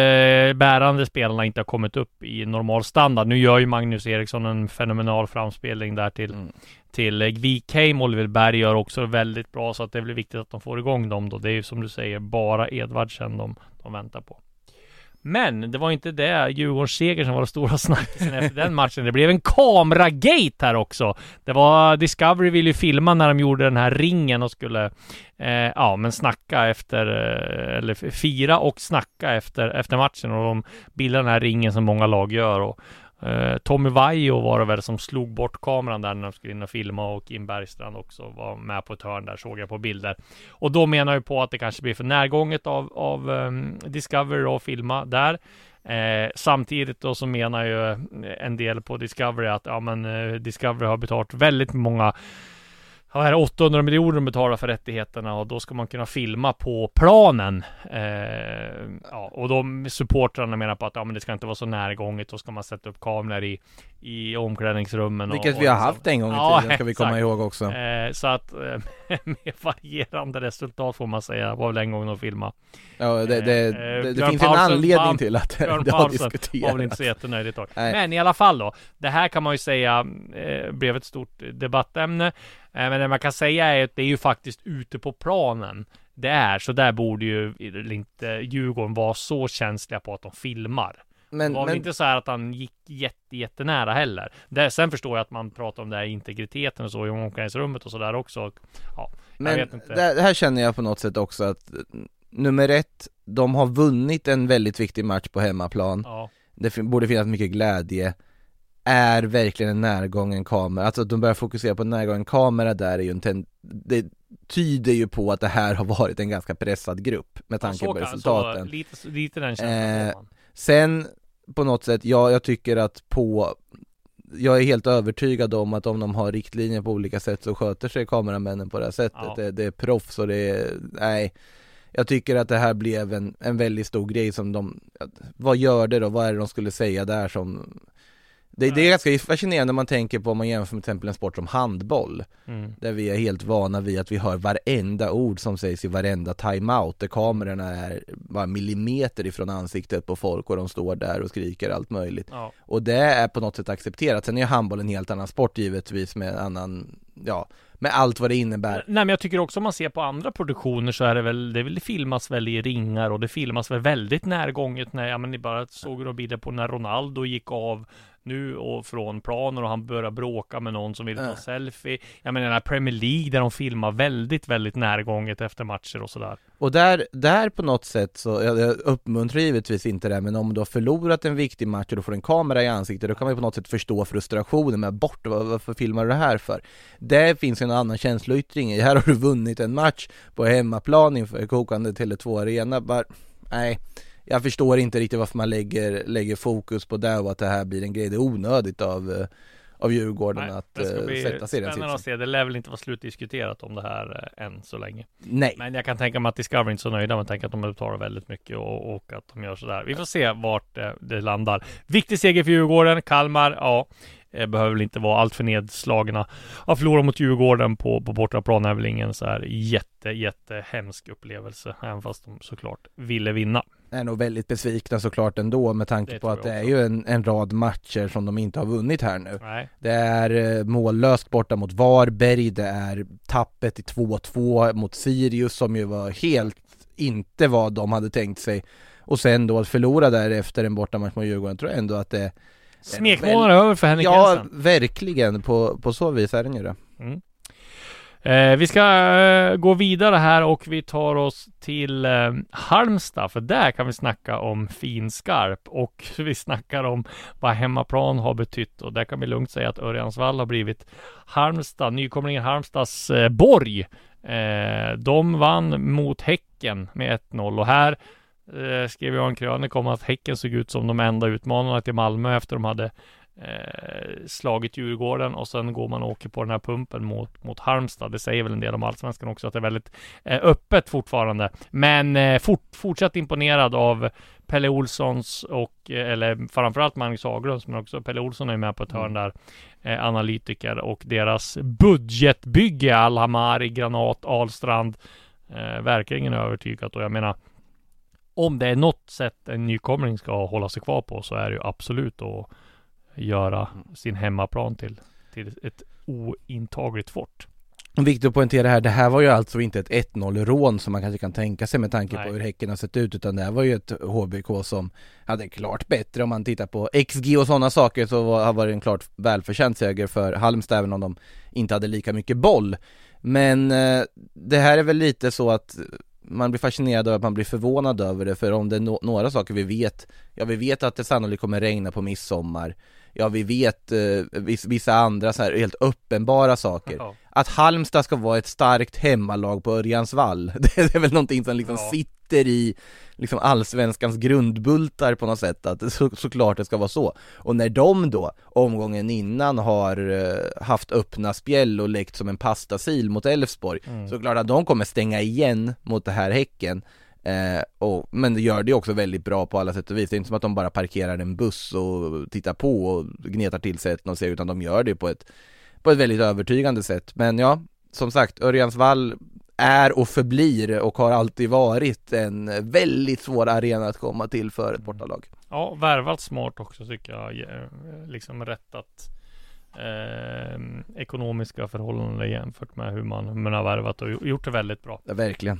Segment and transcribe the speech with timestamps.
[0.53, 3.27] bärande spelarna inte har kommit upp i normal standard.
[3.27, 6.51] Nu gör ju Magnus Eriksson en fenomenal framspelning där till Mm
[6.93, 10.49] till eh, VK Oliver Berg gör också väldigt bra så att det blir viktigt att
[10.49, 11.37] de får igång dem då.
[11.37, 14.39] Det är ju som du säger bara Edvardsen de, de väntar på.
[15.25, 19.05] Men det var inte det Djurgårdens seger som var den stora snackisen efter den matchen.
[19.05, 21.15] Det blev en kameragate här också.
[21.43, 24.85] Det var Discovery ville ju filma när de gjorde den här ringen och skulle
[25.37, 30.63] eh, ja, men snacka efter eh, eller fira och snacka efter efter matchen och de
[30.93, 32.79] bildade den här ringen som många lag gör och
[33.25, 36.63] Eh, Tommy Vaiho var det väl som slog bort kameran där när de skulle in
[36.63, 39.77] och filma och Kim Bergstrand också var med på ett hörn där såg jag på
[39.77, 40.15] bilder.
[40.49, 44.55] Och då menar jag på att det kanske blir för närgånget av, av um, Discovery
[44.55, 45.37] att filma där.
[45.83, 47.91] Eh, samtidigt då så menar ju
[48.39, 52.13] en del på Discovery att ja men eh, Discovery har betalat väldigt många
[53.21, 56.91] här är 800 miljoner de betalar för rättigheterna och då ska man kunna filma på
[56.95, 57.63] planen.
[57.91, 58.01] Eh,
[59.11, 62.29] ja, och de supportrarna menar på att ja, men det ska inte vara så närgånget.
[62.29, 63.59] Då ska man sätta upp kameror i,
[64.01, 65.29] i omklädningsrummen.
[65.29, 67.19] och- Vilket vi har haft en gång i Ja, tiden ska vi komma exakt.
[67.21, 67.71] ihåg också.
[67.71, 68.59] Eh, så att eh,
[69.23, 71.49] med varierande resultat får man säga.
[71.49, 72.51] Det var väl en gång de filmade.
[72.97, 76.63] Ja, det, det, Eh, det, det finns en anledning till att Björn det har diskuterats.
[76.63, 77.67] var väl inte så jättenöjd ett tag.
[77.75, 78.73] Men i alla fall då.
[78.97, 80.05] Det här kan man ju säga
[80.35, 82.31] eh, blev ett stort debattämne.
[82.73, 85.85] Eh, men det man kan säga är att det är ju faktiskt ute på planen.
[86.13, 87.53] Det är, så där borde ju
[87.91, 91.03] inte Djurgården vara så känsliga på att de filmar.
[91.29, 94.33] Men, det var men inte så här att han gick jätte, jättenära heller.
[94.49, 97.85] Det, sen förstår jag att man pratar om det här integriteten och så i omklädningsrummet
[97.85, 98.41] och sådär också.
[98.41, 98.59] Och,
[98.95, 99.95] Ja, jag Men vet inte.
[99.95, 101.71] det, här känner jag på något sätt också att
[102.29, 106.01] nummer ett, de har vunnit en väldigt viktig match på hemmaplan.
[106.05, 106.29] Ja.
[106.55, 108.13] Det borde finnas mycket glädje.
[108.83, 112.99] Är verkligen en närgången kamera, alltså att de börjar fokusera på en närgången kamera där
[112.99, 114.05] är ju en ten- det
[114.47, 117.93] tyder ju på att det här har varit en ganska pressad grupp med tanke på
[117.93, 118.65] resultaten.
[118.65, 120.15] Så, lite, lite den känslan Eh.
[120.53, 121.07] Sen
[121.55, 123.55] på något sätt, ja jag tycker att på
[124.35, 127.89] jag är helt övertygad om att om de har riktlinjer på olika sätt så sköter
[127.89, 129.19] sig kameramännen på det här sättet.
[129.23, 129.33] Ja.
[129.37, 131.33] Det, det är proffs och det är, nej.
[131.91, 134.79] Jag tycker att det här blev en, en väldigt stor grej som de,
[135.37, 136.09] vad gör det då?
[136.09, 137.79] Vad är det de skulle säga där som
[138.55, 141.07] det, det är ganska fascinerande när man tänker på om man jämför med till exempel
[141.07, 142.23] en sport som handboll.
[142.45, 142.73] Mm.
[142.79, 146.33] Där vi är helt vana vid att vi hör varenda ord som sägs i varenda
[146.33, 151.29] timeout Där kamerorna är bara millimeter ifrån ansiktet på folk och de står där och
[151.29, 152.27] skriker allt möjligt.
[152.31, 152.51] Ja.
[152.59, 156.15] Och det är på något sätt accepterat, sen är handboll en helt annan sport givetvis
[156.15, 158.83] med annan, ja, med allt vad det innebär.
[158.87, 161.53] Nej men jag tycker också om man ser på andra produktioner så är det väl,
[161.53, 165.17] det, väl, det filmas väl i ringar och det filmas väl väldigt närgånget när, ja
[165.17, 167.85] men ni bara såg bilder på när Ronaldo gick av
[168.25, 171.35] nu och från planen och han började bråka med någon som ville ta Äh.
[171.35, 171.97] selfie.
[172.21, 176.09] Jag menar den här Premier League där de filmar väldigt, väldigt närgånget efter matcher och
[176.09, 176.37] sådär.
[176.57, 180.53] Och där, där på något sätt så, jag, jag uppmuntrar givetvis inte det, men om
[180.53, 183.25] du har förlorat en viktig match och du får en kamera i ansiktet, då kan
[183.25, 186.37] man ju på något sätt förstå frustrationen med bort, vad- varför filmar du det här
[186.37, 186.61] för?
[186.99, 191.17] Det finns ju en annan känsloyttring i, här har du vunnit en match på hemmaplan
[191.17, 193.03] inför kokande Tele2 Arena, bara,
[193.51, 193.79] nej,
[194.25, 197.65] jag förstår inte riktigt varför man lägger, lägger fokus på det och att det här
[197.65, 198.09] blir en grej.
[198.09, 199.27] Det är onödigt av, eh,
[199.77, 202.13] av Djurgården Nej, att det ska eh, bli sätta sig i den spännande att sitsen.
[202.13, 202.17] se.
[202.17, 205.05] Det lär väl inte vara slutdiskuterat om det här eh, än så länge.
[205.17, 207.51] Nej, Men jag kan tänka mig att Discovery inte är så nöjda med tänker att
[207.51, 209.83] de betalar väldigt mycket och, och att de gör sådär.
[209.87, 211.63] Vi får se vart det, landar.
[211.87, 213.01] Viktig seger för Djurgården.
[213.01, 213.87] Kalmar, ja,
[214.31, 216.27] eh, behöver väl inte vara alltför nedslagna.
[216.65, 221.09] Att förlora mot Djurgården på, på bortaplan är väl ingen så här jätte, jätte hemsk
[221.09, 221.75] upplevelse.
[221.83, 223.63] Även fast de såklart ville vinna.
[223.93, 227.05] Är nog väldigt besvikna såklart ändå med tanke Det på att det är ju en,
[227.07, 229.39] en rad matcher som de inte har vunnit här nu.
[229.41, 235.53] Nej, Det är eh, mållöst borta mot Varberg, det är tappet i 2-2 mot Sirius
[235.53, 236.55] som ju var helt
[236.95, 238.63] inte vad de hade tänkt sig.
[238.99, 242.09] Och sen då att förlora där efter en bortamatch mot Djurgården tror jag ändå att
[242.09, 242.31] det
[242.81, 244.61] smekmånaden är över för Henrik Ja, Jensen.
[244.61, 245.41] verkligen.
[245.41, 246.75] På, på så vis är den ju det.
[248.25, 248.79] Eh, vi ska
[249.19, 253.93] eh, gå vidare här och vi tar oss till eh, Halmstad, för där kan vi
[253.93, 257.03] snacka om finskarp och vi snackar om
[257.39, 260.85] vad hemmaplan har betytt och där kan vi lugnt säga att Örjansvall har blivit
[261.25, 263.85] Halmstad, nykomlingen Halmstads eh, borg.
[264.23, 267.97] Eh, de vann mot Häcken med 1-0 och här
[268.53, 271.93] eh, skrev jag en krönika om att Häcken såg ut som de enda utmanarna till
[271.93, 272.91] Malmö efter de hade
[273.41, 277.59] eh, slagit Djurgården och sen går man och åker på den här pumpen mot, mot
[277.59, 278.11] Halmstad.
[278.11, 279.91] Det säger väl en del om Allsvenskan också att det är väldigt
[280.23, 281.49] eh, öppet fortfarande.
[281.71, 284.09] Men eh, fort, fortsatt imponerad av
[284.47, 288.83] Pelle Olssons och, eh, eller framförallt Magnus Haglunds, men också Pelle Olsson är med på
[288.83, 289.33] ett hörn där,
[289.81, 294.97] eh, analytiker och deras budgetbygge, Alhamari, Granat, Ahlstrand,
[295.49, 297.35] eh, verkligen övertygat och jag menar
[298.35, 301.55] om det är något sätt en nykomling ska hålla sig kvar på så är det
[301.55, 302.49] ju absolut att
[303.15, 304.99] göra sin hemmaplan till,
[305.33, 307.47] till ett ointagligt fort.
[307.97, 311.01] Viktigt att poängtera här, det här var ju alltså inte ett 1-0 rån som man
[311.01, 312.27] kanske kan tänka sig med tanke Nej.
[312.27, 314.89] på hur Häcken har sett ut utan det här var ju ett HBK som
[315.25, 318.73] hade klart bättre om man tittar på XG och sådana saker så var, har varit
[318.73, 321.15] en klart välförtjänt seger för Halmstad även om de
[321.51, 322.75] inte hade lika mycket boll.
[323.21, 324.03] Men eh,
[324.33, 325.77] det här är väl lite så att
[326.21, 328.99] man blir fascinerad över att man blir förvånad över det för om det är no-
[329.01, 332.75] några saker vi vet Ja vi vet att det sannolikt kommer regna på midsommar
[333.13, 333.99] Ja vi vet eh,
[334.41, 337.15] viss, vissa andra så här helt uppenbara saker Ja.
[337.29, 341.75] att Halmstad ska vara ett starkt hemmalag på Örjansvall, det är väl någonting som liksom
[341.79, 341.91] Ja.
[341.91, 342.75] sitter i
[343.15, 347.13] liksom allsvenskans grundbultar på något sätt, att så, såklart det ska vara så.
[347.35, 352.37] Och när de då, omgången innan, har eh, haft öppna spjäll och lekt som en
[352.37, 354.09] pastasil mot Elfsborg, Mm.
[354.09, 356.81] så klart att de kommer stänga igen mot det här Häcken.
[357.23, 360.09] Eh, och, men det gör det också väldigt bra på alla sätt och vis.
[360.09, 363.59] Det är inte som att de bara parkerar en buss och tittar på och gnetar
[363.59, 365.25] till sig och ser utan de gör det på ett,
[365.81, 367.15] på ett väldigt övertygande sätt.
[367.15, 369.15] Men ja, som sagt, Örjansvall
[369.57, 374.73] är och förblir och har alltid varit en väldigt svår arena att komma till för
[374.73, 375.25] ett bortalag.
[375.49, 377.39] Ja, värvat smart också tycker jag.
[377.39, 379.09] Eh, Liksom rättat
[379.77, 380.61] eh,
[381.01, 385.01] ekonomiska förhållanden jämfört med hur man, hur man har värvat och gjort det väldigt bra.
[385.05, 385.59] Ja, verkligen.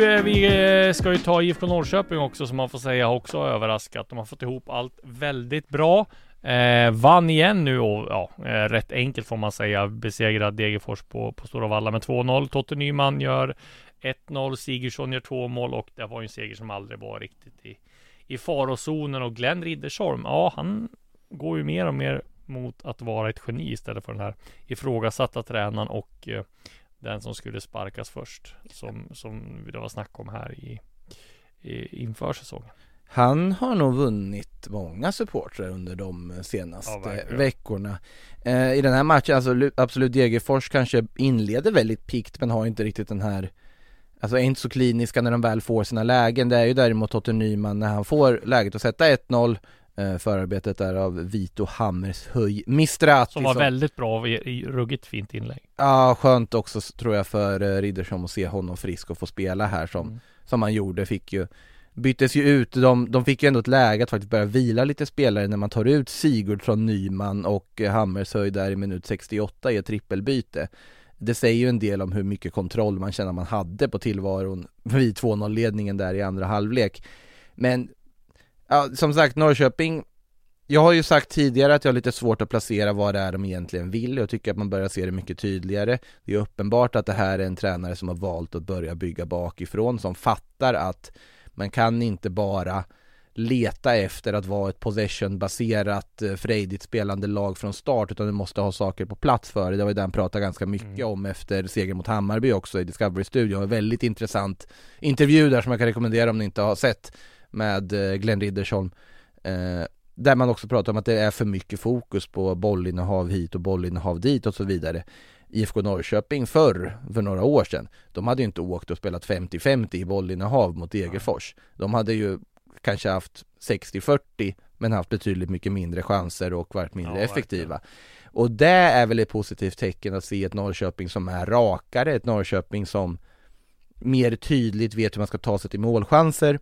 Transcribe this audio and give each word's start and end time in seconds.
Du, 0.00 0.14
eh, 0.14 0.22
vi 0.22 0.44
eh, 0.86 0.92
ska 0.92 1.12
ju 1.12 1.18
ta 1.18 1.42
IFK 1.42 1.66
Norrköping 1.66 2.18
också 2.18 2.46
som 2.46 2.56
man 2.56 2.68
får 2.68 2.78
säga 2.78 3.08
också 3.08 3.38
har 3.38 3.48
överraskat. 3.48 4.08
De 4.08 4.18
har 4.18 4.24
fått 4.24 4.42
ihop 4.42 4.68
allt 4.68 5.00
väldigt 5.02 5.68
bra. 5.68 6.06
Eh, 6.42 6.90
vann 6.90 7.30
igen 7.30 7.64
nu 7.64 7.78
och 7.78 8.06
ja, 8.08 8.30
eh, 8.38 8.68
rätt 8.68 8.92
enkelt 8.92 9.26
får 9.26 9.36
man 9.36 9.52
säga. 9.52 9.88
Besegrad 9.88 10.54
Degerfors 10.54 11.02
på, 11.02 11.32
på 11.32 11.46
Stora 11.46 11.68
Valla 11.68 11.90
med 11.90 12.00
2-0. 12.00 12.48
Totte 12.48 12.74
Nyman 12.74 13.20
gör 13.20 13.54
1-0. 14.02 14.56
Sigurdsson 14.56 15.12
gör 15.12 15.20
två 15.20 15.48
mål 15.48 15.74
och 15.74 15.90
det 15.94 16.06
var 16.06 16.20
ju 16.20 16.24
en 16.24 16.28
seger 16.28 16.54
som 16.54 16.70
aldrig 16.70 16.98
var 16.98 17.20
riktigt 17.20 17.66
i, 17.66 17.78
i 18.26 18.38
farozonen. 18.38 19.22
Och 19.22 19.36
Glenn 19.36 19.64
Riddersholm, 19.64 20.22
ja 20.24 20.52
han 20.56 20.88
går 21.30 21.58
ju 21.58 21.64
mer 21.64 21.86
och 21.86 21.94
mer 21.94 22.22
mot 22.46 22.84
att 22.84 23.02
vara 23.02 23.30
ett 23.30 23.42
geni 23.46 23.72
istället 23.72 24.04
för 24.04 24.12
den 24.12 24.22
här 24.22 24.34
ifrågasatta 24.66 25.42
tränaren 25.42 25.88
och 25.88 26.28
eh, 26.28 26.44
den 27.00 27.20
som 27.22 27.34
skulle 27.34 27.60
sparkas 27.60 28.08
först. 28.10 28.54
Som, 28.70 29.08
som 29.14 29.64
det 29.72 29.78
var 29.78 29.88
snack 29.88 30.10
om 30.20 30.28
här 30.28 30.54
i, 30.58 30.80
i 31.62 32.02
inför 32.02 32.32
säsongen. 32.32 32.68
Han 33.08 33.52
har 33.52 33.74
nog 33.74 33.94
vunnit 33.94 34.68
många 34.68 35.12
supportrar 35.12 35.68
under 35.68 35.94
de 35.96 36.32
senaste 36.42 36.90
Ja, 37.30 37.36
veckorna. 37.36 37.98
Eh, 38.44 38.72
I 38.74 38.80
den 38.82 38.92
här 38.92 39.02
matchen, 39.04 39.36
alltså 39.36 39.52
lu- 39.54 39.72
absolut 39.76 40.12
Degerfors 40.12 40.68
kanske 40.68 41.04
inleder 41.16 41.72
väldigt 41.72 42.06
pikt 42.06 42.40
men 42.40 42.50
har 42.50 42.66
inte 42.66 42.84
riktigt 42.84 43.08
den 43.08 43.20
här 43.20 43.50
Alltså 44.22 44.36
är 44.38 44.42
inte 44.42 44.60
så 44.60 44.68
kliniska 44.68 45.22
när 45.22 45.30
de 45.30 45.40
väl 45.40 45.60
får 45.60 45.84
sina 45.84 46.02
lägen. 46.02 46.48
Det 46.48 46.56
är 46.56 46.64
ju 46.66 46.74
däremot 46.74 47.10
Totte 47.10 47.32
Nyman 47.32 47.78
när 47.78 47.88
han 47.88 48.04
får 48.04 48.40
läget 48.44 48.74
att 48.74 48.82
sätta 48.82 49.04
1-0 49.16 49.58
eh, 49.96 50.16
Förarbetet 50.18 50.78
där 50.78 50.94
av 50.94 51.30
Vito 51.30 51.64
Hammershöj 51.68 52.62
Mistrati 52.66 53.32
Som 53.32 53.42
var 53.42 53.54
väldigt 53.54 53.96
bra 53.96 54.28
i, 54.28 54.64
ruggigt 54.66 55.06
fint 55.06 55.34
inlägg. 55.34 55.58
Ja, 55.76 56.16
skönt 56.20 56.54
också 56.54 56.80
tror 56.80 57.14
jag 57.14 57.26
för 57.26 57.60
eh, 57.62 57.80
Riddersholm 57.80 58.24
att 58.24 58.30
se 58.30 58.46
honom 58.46 58.76
frisk 58.76 59.10
och 59.10 59.18
få 59.18 59.26
spela 59.26 59.66
här 59.66 59.86
som, 59.86 60.06
Mm. 60.06 60.20
som 60.44 60.62
han 60.62 60.72
gjorde. 60.72 61.06
Fick 61.06 61.32
ju 61.32 61.46
byttes 61.94 62.34
ju 62.36 62.48
ut, 62.48 62.72
de, 62.72 63.10
de 63.10 63.24
fick 63.24 63.42
ju 63.42 63.46
ändå 63.46 63.60
ett 63.60 63.66
läge 63.68 64.04
att 64.04 64.10
faktiskt 64.10 64.30
börja 64.30 64.44
vila 64.44 64.84
lite 64.84 65.06
spelare 65.06 65.48
när 65.48 65.56
man 65.56 65.70
tar 65.70 65.84
ut 65.84 66.08
Sigurd 66.08 66.62
från 66.62 66.86
Nyman 66.86 67.46
och 67.46 67.80
eh, 67.80 67.92
Hammershöj 67.92 68.50
där 68.50 68.70
i 68.70 68.76
minut 68.76 69.06
68 69.06 69.72
i 69.72 69.76
ett 69.76 69.86
trippelbyte. 69.86 70.68
Det 71.18 71.34
säger 71.34 71.56
ju 71.56 71.68
en 71.68 71.78
del 71.78 72.02
om 72.02 72.12
hur 72.12 72.22
mycket 72.22 72.52
kontroll 72.52 72.98
man 72.98 73.12
känner 73.12 73.32
man 73.32 73.46
hade 73.46 73.88
på 73.88 73.98
tillvaron 73.98 74.66
vid 74.82 75.16
2-0 75.18 75.48
ledningen 75.48 75.96
där 75.96 76.14
i 76.14 76.22
andra 76.22 76.46
halvlek. 76.46 77.02
Men 77.54 77.88
ja, 78.70 78.88
som 78.94 79.14
sagt 79.14 79.36
Norrköping 79.36 80.04
jag 80.66 80.80
har 80.80 80.92
ju 80.92 81.02
sagt 81.02 81.28
tidigare 81.28 81.74
att 81.74 81.84
jag 81.84 81.88
har 81.88 81.94
lite 81.94 82.12
svårt 82.12 82.42
att 82.42 82.48
placera 82.48 82.92
vad 82.92 83.14
det 83.14 83.20
är 83.20 83.32
de 83.32 83.44
egentligen 83.44 83.90
vill. 83.90 84.16
Jag 84.16 84.30
tycker 84.30 84.50
att 84.50 84.56
man 84.56 84.70
börjar 84.70 84.88
se 84.88 85.06
det 85.06 85.12
mycket 85.12 85.38
tydligare. 85.38 85.98
Det 86.24 86.34
är 86.34 86.38
uppenbart 86.38 86.96
att 86.96 87.06
det 87.06 87.12
här 87.12 87.38
är 87.38 87.46
en 87.46 87.56
tränare 87.56 87.96
som 87.96 88.08
har 88.08 88.14
valt 88.14 88.54
att 88.54 88.62
börja 88.62 88.94
bygga 88.94 89.26
bakifrån, 89.26 89.98
som 89.98 90.14
fattar 90.14 90.74
att 90.74 91.12
man 91.46 91.70
kan 91.70 92.02
inte 92.02 92.30
bara 92.30 92.84
leta 93.34 93.96
efter 93.96 94.32
att 94.32 94.46
vara 94.46 94.70
ett 94.70 94.80
possession-baserat 94.80 96.22
eh, 96.22 96.34
frejdigt 96.34 96.82
spelande 96.82 97.26
lag 97.26 97.58
från 97.58 97.72
start 97.72 98.12
utan 98.12 98.26
du 98.26 98.32
måste 98.32 98.60
ha 98.60 98.72
saker 98.72 99.04
på 99.04 99.16
plats 99.16 99.50
för 99.50 99.70
det. 99.70 99.76
Det 99.76 99.82
var 99.82 99.90
ju 99.90 99.94
det 99.94 100.00
han 100.00 100.12
pratade 100.12 100.44
ganska 100.44 100.66
mycket 100.66 100.88
mm. 100.88 101.08
om 101.08 101.26
efter 101.26 101.66
segern 101.66 101.96
mot 101.96 102.06
Hammarby 102.06 102.52
också 102.52 102.80
i 102.80 102.84
Discovery-studion. 102.84 103.62
En 103.62 103.68
väldigt 103.68 104.02
intressant 104.02 104.66
intervju 105.00 105.50
där 105.50 105.62
som 105.62 105.72
jag 105.72 105.78
kan 105.78 105.86
rekommendera 105.86 106.30
om 106.30 106.38
ni 106.38 106.44
inte 106.44 106.62
har 106.62 106.74
sett 106.74 107.12
med 107.50 107.92
eh, 107.92 108.14
Glenn 108.14 108.40
Riddersholm. 108.40 108.90
Eh, 109.42 109.84
där 110.14 110.36
man 110.36 110.48
också 110.48 110.68
pratar 110.68 110.92
om 110.92 110.98
att 110.98 111.04
det 111.04 111.20
är 111.20 111.30
för 111.30 111.44
mycket 111.44 111.80
fokus 111.80 112.26
på 112.26 112.54
bollinnehav 112.54 113.28
hit 113.28 113.54
och 113.54 113.60
bollinnehav 113.60 114.20
dit 114.20 114.46
och 114.46 114.54
så 114.54 114.64
vidare. 114.64 115.04
IFK 115.48 115.82
Norrköping 115.82 116.46
förr, 116.46 116.98
för 117.14 117.22
några 117.22 117.44
år 117.44 117.64
sedan, 117.64 117.88
de 118.12 118.26
hade 118.26 118.42
ju 118.42 118.46
inte 118.46 118.60
åkt 118.60 118.90
och 118.90 118.96
spelat 118.96 119.26
50-50 119.26 119.96
i 119.96 120.04
bollinnehav 120.04 120.76
mot 120.76 120.92
Degerfors. 120.92 121.54
De 121.76 121.94
hade 121.94 122.14
ju 122.14 122.38
kanske 122.80 123.10
haft 123.10 123.44
60-40 123.60 124.54
men 124.78 124.92
haft 124.92 125.08
betydligt 125.08 125.50
mycket 125.50 125.72
mindre 125.72 126.02
chanser 126.02 126.52
och 126.52 126.74
varit 126.74 126.94
mindre 126.94 127.18
ja, 127.18 127.24
effektiva. 127.24 127.74
Verkligen. 127.74 127.90
Och 128.32 128.50
det 128.50 128.66
är 128.66 129.06
väl 129.06 129.18
ett 129.18 129.28
positivt 129.28 129.78
tecken 129.78 130.14
att 130.14 130.24
se 130.24 130.44
ett 130.44 130.54
Norrköping 130.54 131.08
som 131.08 131.28
är 131.28 131.46
rakare, 131.46 132.14
ett 132.14 132.26
Norrköping 132.26 132.86
som 132.86 133.18
mer 133.94 134.36
tydligt 134.36 134.94
vet 134.94 135.16
hur 135.16 135.20
man 135.20 135.26
ska 135.26 135.38
ta 135.38 135.58
sig 135.58 135.70
till 135.70 135.80
målchanser 135.80 136.58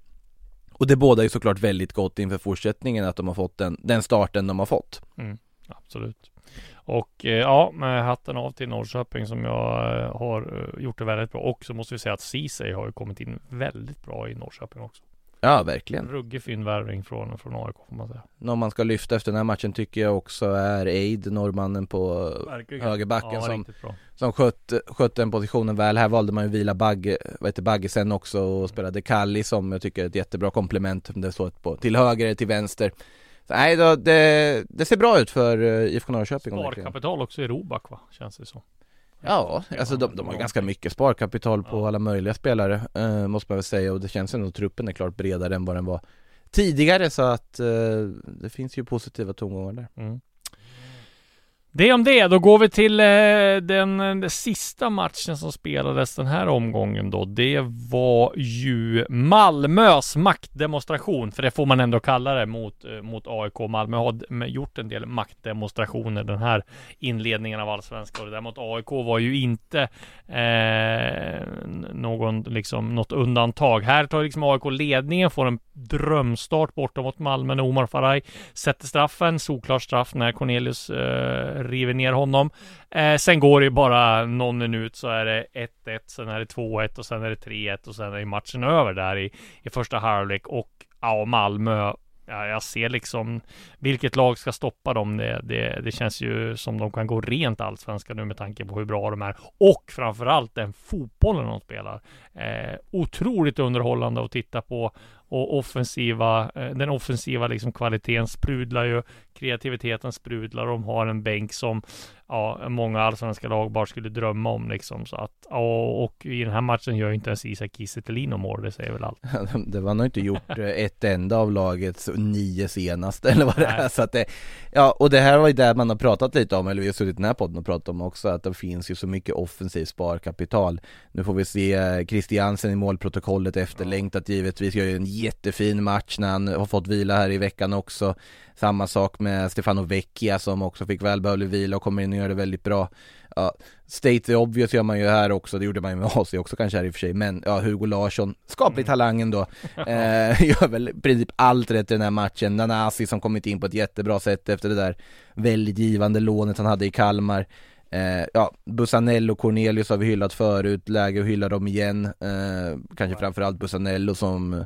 och 0.78 0.86
det 0.86 0.96
båda 0.96 1.24
är 1.24 1.28
såklart 1.28 1.58
väldigt 1.58 1.92
gott 1.92 2.18
inför 2.18 2.38
fortsättningen 2.38 3.04
att 3.04 3.16
de 3.16 3.28
har 3.28 3.34
fått 3.34 3.58
den, 3.58 3.76
den 3.82 4.02
starten 4.02 4.46
de 4.46 4.58
har 4.58 4.66
fått. 4.66 5.02
Mm, 5.16 5.38
absolut. 5.66 6.30
Och 6.74 7.24
eh, 7.24 7.30
ja, 7.30 7.70
med 7.74 8.04
hatten 8.04 8.36
av 8.36 8.50
till 8.50 8.68
Norrköping 8.68 9.26
som 9.26 9.44
jag 9.44 10.00
eh, 10.00 10.16
har 10.16 10.42
eh, 10.42 10.82
gjort 10.82 10.98
det 10.98 11.04
väldigt 11.04 11.32
bra. 11.32 11.40
Och 11.40 11.64
så 11.64 11.74
måste 11.74 11.94
vi 11.94 11.98
säga 11.98 12.12
att 12.12 12.20
Ceesay 12.20 12.72
har 12.72 12.86
ju 12.86 12.92
kommit 12.92 13.20
in 13.20 13.38
väldigt 13.48 14.04
bra 14.04 14.28
i 14.28 14.34
Norrköping 14.34 14.82
också. 14.82 15.02
Ja, 15.40 15.62
verkligen. 15.62 16.08
Ruggig 16.08 16.42
fin 16.42 16.64
värvning 16.64 17.04
från, 17.04 17.38
från 17.38 17.54
AIK 17.54 17.76
får 17.88 17.96
man 17.96 18.08
säga. 18.08 18.22
Någon 18.38 18.58
man 18.58 18.70
ska 18.70 18.82
lyfta 18.82 19.16
efter 19.16 19.32
den 19.32 19.36
här 19.36 19.44
matchen 19.44 19.72
tycker 19.72 20.00
jag 20.00 20.16
också 20.16 20.46
är 20.46 20.86
Eid, 20.86 21.32
norrmannen 21.32 21.86
på 21.86 22.32
verkligen. 22.46 22.86
högerbacken 22.86 23.32
ja, 23.32 23.40
som, 23.40 23.64
som 24.14 24.32
skött, 24.32 24.72
skött 24.86 25.14
den 25.14 25.30
positionen 25.30 25.76
väl. 25.76 25.98
Här 25.98 26.08
valde 26.08 26.32
man 26.32 26.44
ju 26.44 26.50
vila 26.50 26.74
Bagge, 26.74 27.18
vad 27.40 27.48
heter 27.48 27.62
Bagge 27.62 27.88
sen 27.88 28.12
också 28.12 28.40
och 28.40 28.68
spelade 28.68 29.02
Kalli 29.02 29.44
som 29.44 29.72
jag 29.72 29.82
tycker 29.82 30.02
är 30.02 30.06
ett 30.06 30.14
jättebra 30.14 30.50
komplement. 30.50 31.10
Det 31.14 31.32
står 31.32 31.50
på, 31.50 31.76
till 31.76 31.96
höger 31.96 32.26
eller 32.26 32.34
till 32.34 32.46
vänster. 32.46 32.92
Så, 33.46 33.54
nej, 33.54 33.76
då, 33.76 33.96
det, 33.96 34.64
det 34.68 34.84
ser 34.84 34.96
bra 34.96 35.18
ut 35.18 35.30
för 35.30 35.58
uh, 35.58 35.94
IFK 35.94 36.12
Norrköping. 36.12 36.52
Sparkapital 36.52 37.22
också 37.22 37.42
i 37.42 37.46
Robak 37.46 37.90
va, 37.90 38.00
känns 38.10 38.36
det 38.36 38.46
som. 38.46 38.60
Ja, 39.20 39.64
alltså 39.78 39.96
de, 39.96 40.16
de 40.16 40.26
har 40.26 40.34
ganska 40.34 40.62
mycket 40.62 40.92
sparkapital 40.92 41.64
på 41.64 41.86
alla 41.86 41.98
möjliga 41.98 42.34
spelare 42.34 42.80
eh, 42.94 43.28
Måste 43.28 43.52
man 43.52 43.56
väl 43.56 43.62
säga 43.62 43.92
och 43.92 44.00
det 44.00 44.08
känns 44.08 44.34
ändå 44.34 44.48
att 44.48 44.54
truppen 44.54 44.88
är 44.88 44.92
klart 44.92 45.16
bredare 45.16 45.54
än 45.54 45.64
vad 45.64 45.76
den 45.76 45.84
var 45.84 46.00
tidigare 46.50 47.10
så 47.10 47.22
att 47.22 47.60
eh, 47.60 47.66
det 48.26 48.50
finns 48.50 48.78
ju 48.78 48.84
positiva 48.84 49.32
tongångar 49.32 49.72
där. 49.72 49.88
Mm. 49.96 50.20
Det 51.72 51.92
om 51.92 52.04
det, 52.04 52.26
då 52.26 52.38
går 52.38 52.58
vi 52.58 52.68
till 52.68 53.00
eh, 53.00 53.06
den, 53.62 53.98
den, 53.98 54.30
sista 54.30 54.90
matchen 54.90 55.36
som 55.36 55.52
spelades 55.52 56.16
den 56.16 56.26
här 56.26 56.48
omgången 56.48 57.10
då. 57.10 57.24
Det 57.24 57.60
var 57.90 58.32
ju 58.36 59.06
Malmös 59.08 60.16
maktdemonstration, 60.16 61.32
för 61.32 61.42
det 61.42 61.50
får 61.50 61.66
man 61.66 61.80
ändå 61.80 62.00
kalla 62.00 62.34
det 62.34 62.46
mot, 62.46 62.84
eh, 62.84 63.02
mot 63.02 63.24
AIK. 63.26 63.68
Malmö 63.68 63.96
har 63.96 64.46
gjort 64.46 64.78
en 64.78 64.88
del 64.88 65.06
maktdemonstrationer 65.06 66.24
den 66.24 66.38
här 66.38 66.62
inledningen 66.98 67.60
av 67.60 67.68
allsvenskan. 67.68 68.24
Och 68.24 68.30
det 68.30 68.36
där 68.36 68.40
mot 68.40 68.58
AIK 68.58 68.90
var 68.90 69.18
ju 69.18 69.40
inte 69.40 69.88
eh, 70.28 71.46
någon, 71.92 72.42
liksom, 72.42 72.94
något 72.94 73.12
undantag. 73.12 73.80
Här 73.80 74.06
tar 74.06 74.22
liksom 74.22 74.42
AIK 74.42 74.64
ledningen, 74.64 75.30
får 75.30 75.46
en 75.46 75.58
drömstart 75.78 76.74
borta 76.74 77.02
mot 77.02 77.18
Malmö 77.18 77.54
när 77.54 77.62
Omar 77.62 77.86
Faraj 77.86 78.22
sätter 78.54 78.86
straffen. 78.86 79.38
Solklar 79.38 79.78
straff 79.78 80.14
när 80.14 80.32
Cornelius 80.32 80.90
eh, 80.90 81.64
river 81.64 81.94
ner 81.94 82.12
honom. 82.12 82.50
Eh, 82.90 83.16
sen 83.16 83.40
går 83.40 83.60
det 83.60 83.70
bara 83.70 84.24
någon 84.24 84.58
minut 84.58 84.96
så 84.96 85.08
är 85.08 85.24
det 85.24 85.46
1-1, 85.54 85.98
sen 86.06 86.28
är 86.28 86.38
det 86.38 86.54
2-1 86.54 86.98
och 86.98 87.06
sen 87.06 87.22
är 87.22 87.30
det 87.30 87.46
3-1 87.46 87.88
och 87.88 87.94
sen 87.94 88.14
är 88.14 88.24
matchen 88.24 88.64
över 88.64 88.94
där 88.94 89.16
i, 89.16 89.30
i 89.62 89.70
första 89.70 89.98
halvlek 89.98 90.46
och 90.46 90.70
ja, 91.00 91.24
Malmö 91.24 91.92
ja, 92.28 92.46
jag 92.46 92.62
ser 92.62 92.88
liksom 92.88 93.40
vilket 93.78 94.16
lag 94.16 94.38
ska 94.38 94.52
stoppa 94.52 94.94
dem. 94.94 95.16
Det, 95.16 95.40
det, 95.42 95.80
det 95.84 95.92
känns 95.92 96.20
ju 96.20 96.56
som 96.56 96.78
de 96.78 96.90
kan 96.90 97.06
gå 97.06 97.20
rent 97.20 97.60
allsvenska 97.60 98.14
nu 98.14 98.24
med 98.24 98.36
tanke 98.36 98.64
på 98.64 98.78
hur 98.78 98.84
bra 98.84 99.10
de 99.10 99.22
är 99.22 99.36
och 99.58 99.84
framförallt 99.88 100.54
den 100.54 100.72
fotbollen 100.72 101.46
de 101.46 101.60
spelar. 101.60 102.00
Eh, 102.34 102.76
otroligt 102.90 103.58
underhållande 103.58 104.24
att 104.24 104.30
titta 104.30 104.62
på 104.62 104.92
och 105.28 105.58
offensiva, 105.58 106.50
eh, 106.54 106.70
den 106.70 106.90
offensiva 106.90 107.46
liksom 107.46 107.72
kvaliteten 107.72 108.26
sprudlar 108.26 108.84
ju, 108.84 109.02
kreativiteten 109.38 110.12
sprudlar, 110.12 110.66
de 110.66 110.84
har 110.84 111.06
en 111.06 111.22
bänk 111.22 111.52
som 111.52 111.82
ja, 112.28 112.68
många 112.68 113.00
allsvenska 113.00 113.48
lag 113.48 113.70
bara 113.70 113.86
skulle 113.86 114.08
drömma 114.08 114.50
om 114.50 114.70
liksom. 114.70 115.06
Så 115.06 115.16
att, 115.16 115.46
och, 115.50 116.04
och 116.04 116.26
i 116.26 116.44
den 116.44 116.52
här 116.52 116.60
matchen 116.60 116.96
gör 116.96 117.12
inte 117.12 117.30
ens 117.30 117.44
Isak 117.44 117.70
Kiese 117.76 118.02
mål, 118.36 118.62
det 118.62 118.72
säger 118.72 118.92
väl 118.92 119.04
allt. 119.04 119.18
det 119.66 119.80
var 119.80 119.94
nog 119.94 120.06
inte 120.06 120.20
gjort 120.20 120.58
eh, 120.58 120.64
ett 120.64 121.04
enda 121.04 121.36
av 121.36 121.52
lagets 121.52 122.10
nio 122.14 122.68
senaste 122.68 123.30
eller 123.32 123.44
vad 123.44 123.56
det 123.56 123.66
är. 123.66 123.88
Så 123.88 124.02
att 124.02 124.12
det, 124.12 124.24
ja, 124.72 124.96
och 124.98 125.10
det 125.10 125.20
här 125.20 125.38
var 125.38 125.48
ju 125.48 125.54
det 125.54 125.74
man 125.74 125.88
har 125.88 125.96
pratat 125.96 126.34
lite 126.34 126.56
om, 126.56 126.68
eller 126.68 126.80
vi 126.80 126.88
har 126.88 126.92
suttit 126.92 127.12
i 127.12 127.16
den 127.16 127.24
här 127.24 127.34
podden 127.34 127.58
och 127.58 127.66
pratat 127.66 127.88
om 127.88 128.02
också, 128.02 128.28
att 128.28 128.42
det 128.42 128.54
finns 128.54 128.90
ju 128.90 128.94
så 128.94 129.06
mycket 129.06 129.34
offensivt 129.34 129.88
sparkapital. 129.88 130.80
Nu 131.12 131.24
får 131.24 131.34
vi 131.34 131.44
se 131.44 132.04
Christiansen 132.08 132.70
i 132.70 132.76
målprotokollet 132.76 133.56
efterlängtat 133.56 134.28
givetvis, 134.28 134.74
gör 134.74 134.84
ju 134.84 134.96
en 134.96 135.04
jättefin 135.04 135.82
match 135.82 136.18
när 136.18 136.28
han 136.28 136.48
har 136.48 136.66
fått 136.66 136.86
vila 136.86 137.16
här 137.16 137.30
i 137.30 137.38
veckan 137.38 137.72
också. 137.72 138.14
Samma 138.58 138.86
sak 138.86 139.18
med 139.18 139.52
Stefano 139.52 139.82
Vecchia 139.82 140.38
som 140.38 140.62
också 140.62 140.86
fick 140.86 141.02
välbehövlig 141.02 141.48
vila 141.48 141.76
och 141.76 141.82
kommer 141.82 142.02
in 142.02 142.12
och 142.12 142.18
gör 142.18 142.28
det 142.28 142.34
väldigt 142.34 142.62
bra. 142.62 142.88
Ja, 143.36 143.54
State 143.86 144.20
the 144.20 144.34
obvious 144.34 144.74
gör 144.74 144.82
man 144.82 144.98
ju 144.98 145.06
här 145.06 145.32
också, 145.32 145.58
det 145.58 145.64
gjorde 145.64 145.80
man 145.80 145.90
ju 145.90 145.96
med 145.96 146.06
AC 146.06 146.34
också 146.34 146.56
kanske 146.56 146.78
här 146.78 146.84
i 146.84 146.90
och 146.90 146.94
för 146.94 147.00
sig, 147.00 147.14
men 147.14 147.42
ja, 147.46 147.60
Hugo 147.60 147.86
Larsson, 147.86 148.34
skaplig 148.46 148.82
mm. 148.82 148.86
talang 148.86 149.20
ändå, 149.20 149.40
eh, 149.76 150.42
gör 150.42 150.68
väl 150.68 150.88
i 150.88 151.00
princip 151.00 151.28
allt 151.36 151.70
rätt 151.70 151.90
i 151.90 151.94
den 151.94 152.00
här 152.00 152.10
matchen. 152.10 152.56
Nanasi 152.56 153.06
som 153.06 153.20
kommit 153.20 153.46
in 153.46 153.60
på 153.60 153.66
ett 153.66 153.74
jättebra 153.74 154.20
sätt 154.20 154.48
efter 154.48 154.68
det 154.68 154.74
där 154.74 154.96
väldigt 155.34 155.78
givande 155.78 156.20
lånet 156.20 156.58
han 156.58 156.66
hade 156.66 156.86
i 156.86 156.90
Kalmar. 156.90 157.46
Eh, 157.90 158.26
ja, 158.34 158.52
Busanello 158.64 159.32
och 159.32 159.38
Cornelius 159.38 159.88
har 159.88 159.96
vi 159.96 160.06
hyllat 160.06 160.32
förut, 160.32 160.88
läge 160.88 161.20
att 161.20 161.26
hylla 161.26 161.48
dem 161.48 161.68
igen. 161.68 162.04
Eh, 162.04 162.94
kanske 162.96 163.18
framförallt 163.18 163.58
Busanello 163.58 164.14
som 164.14 164.64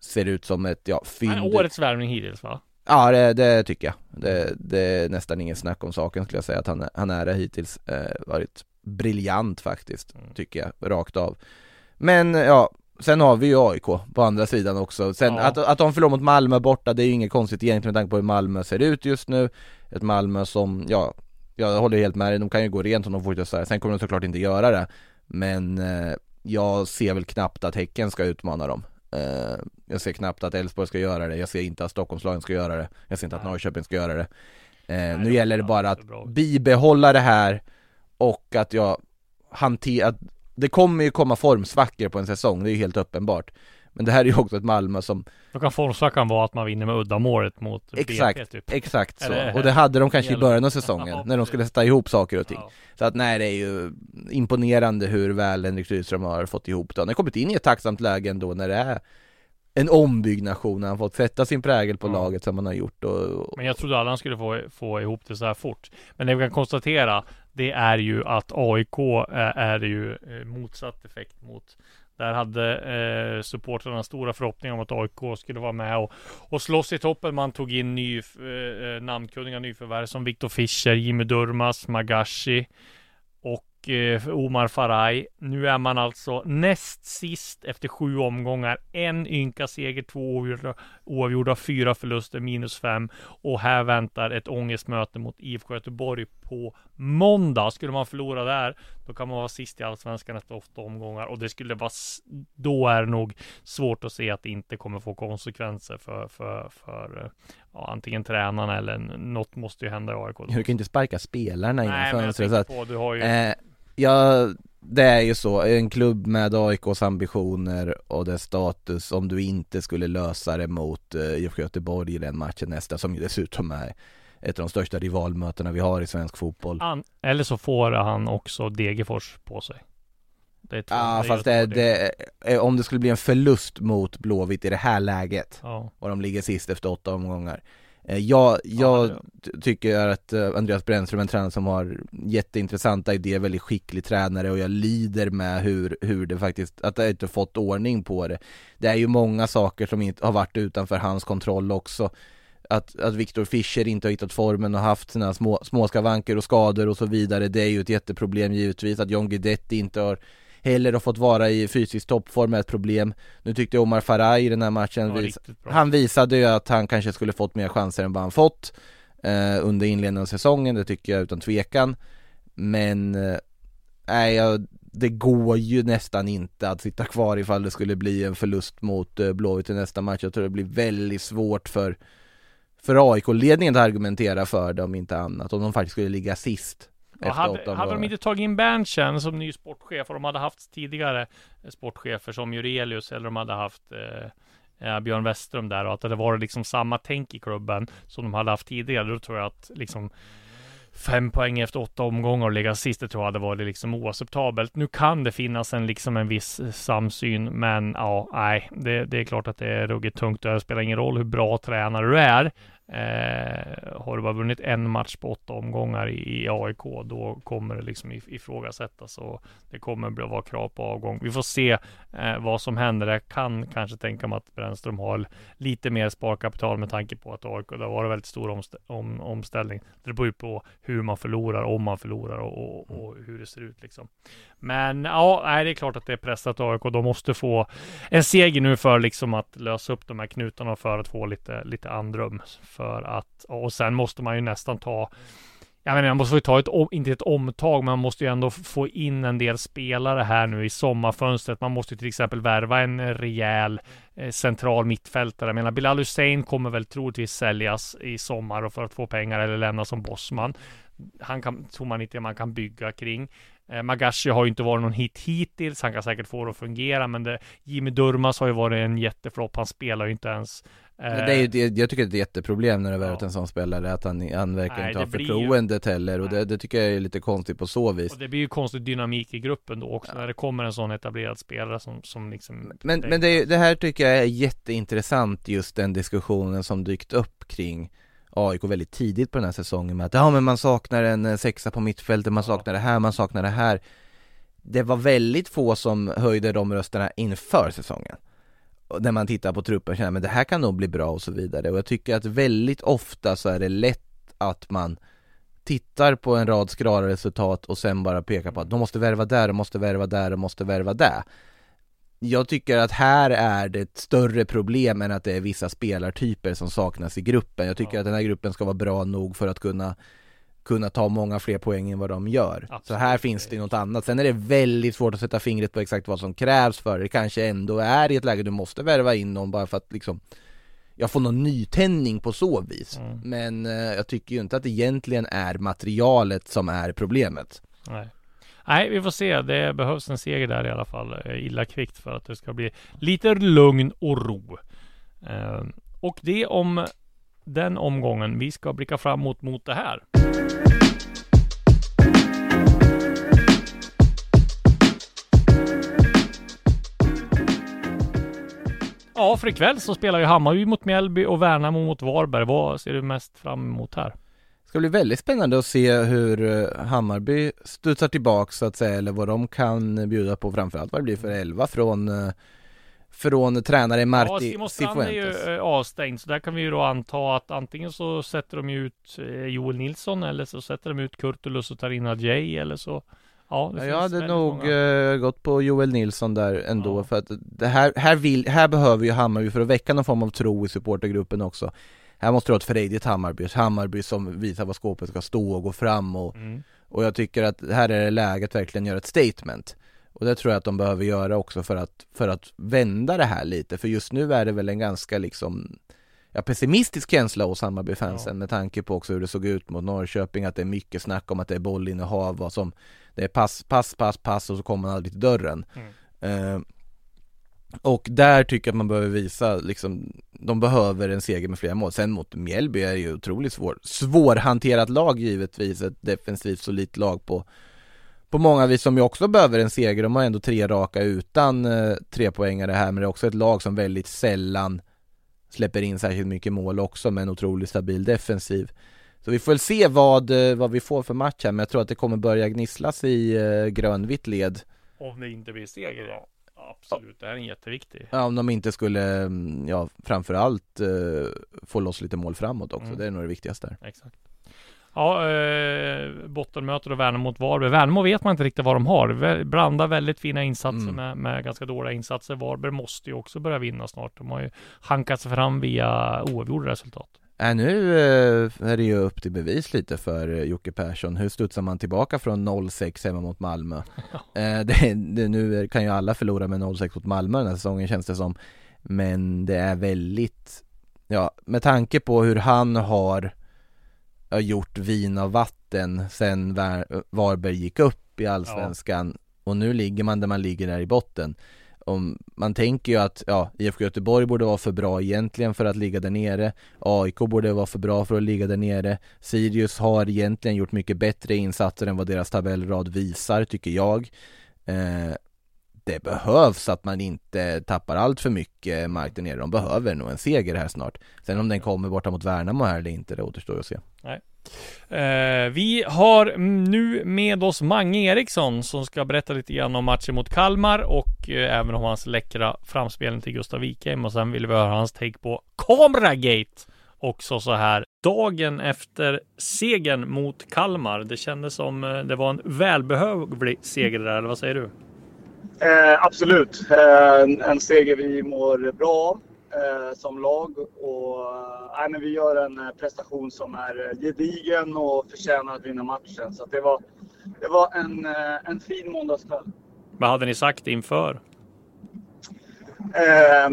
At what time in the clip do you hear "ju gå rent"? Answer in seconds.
22.62-23.06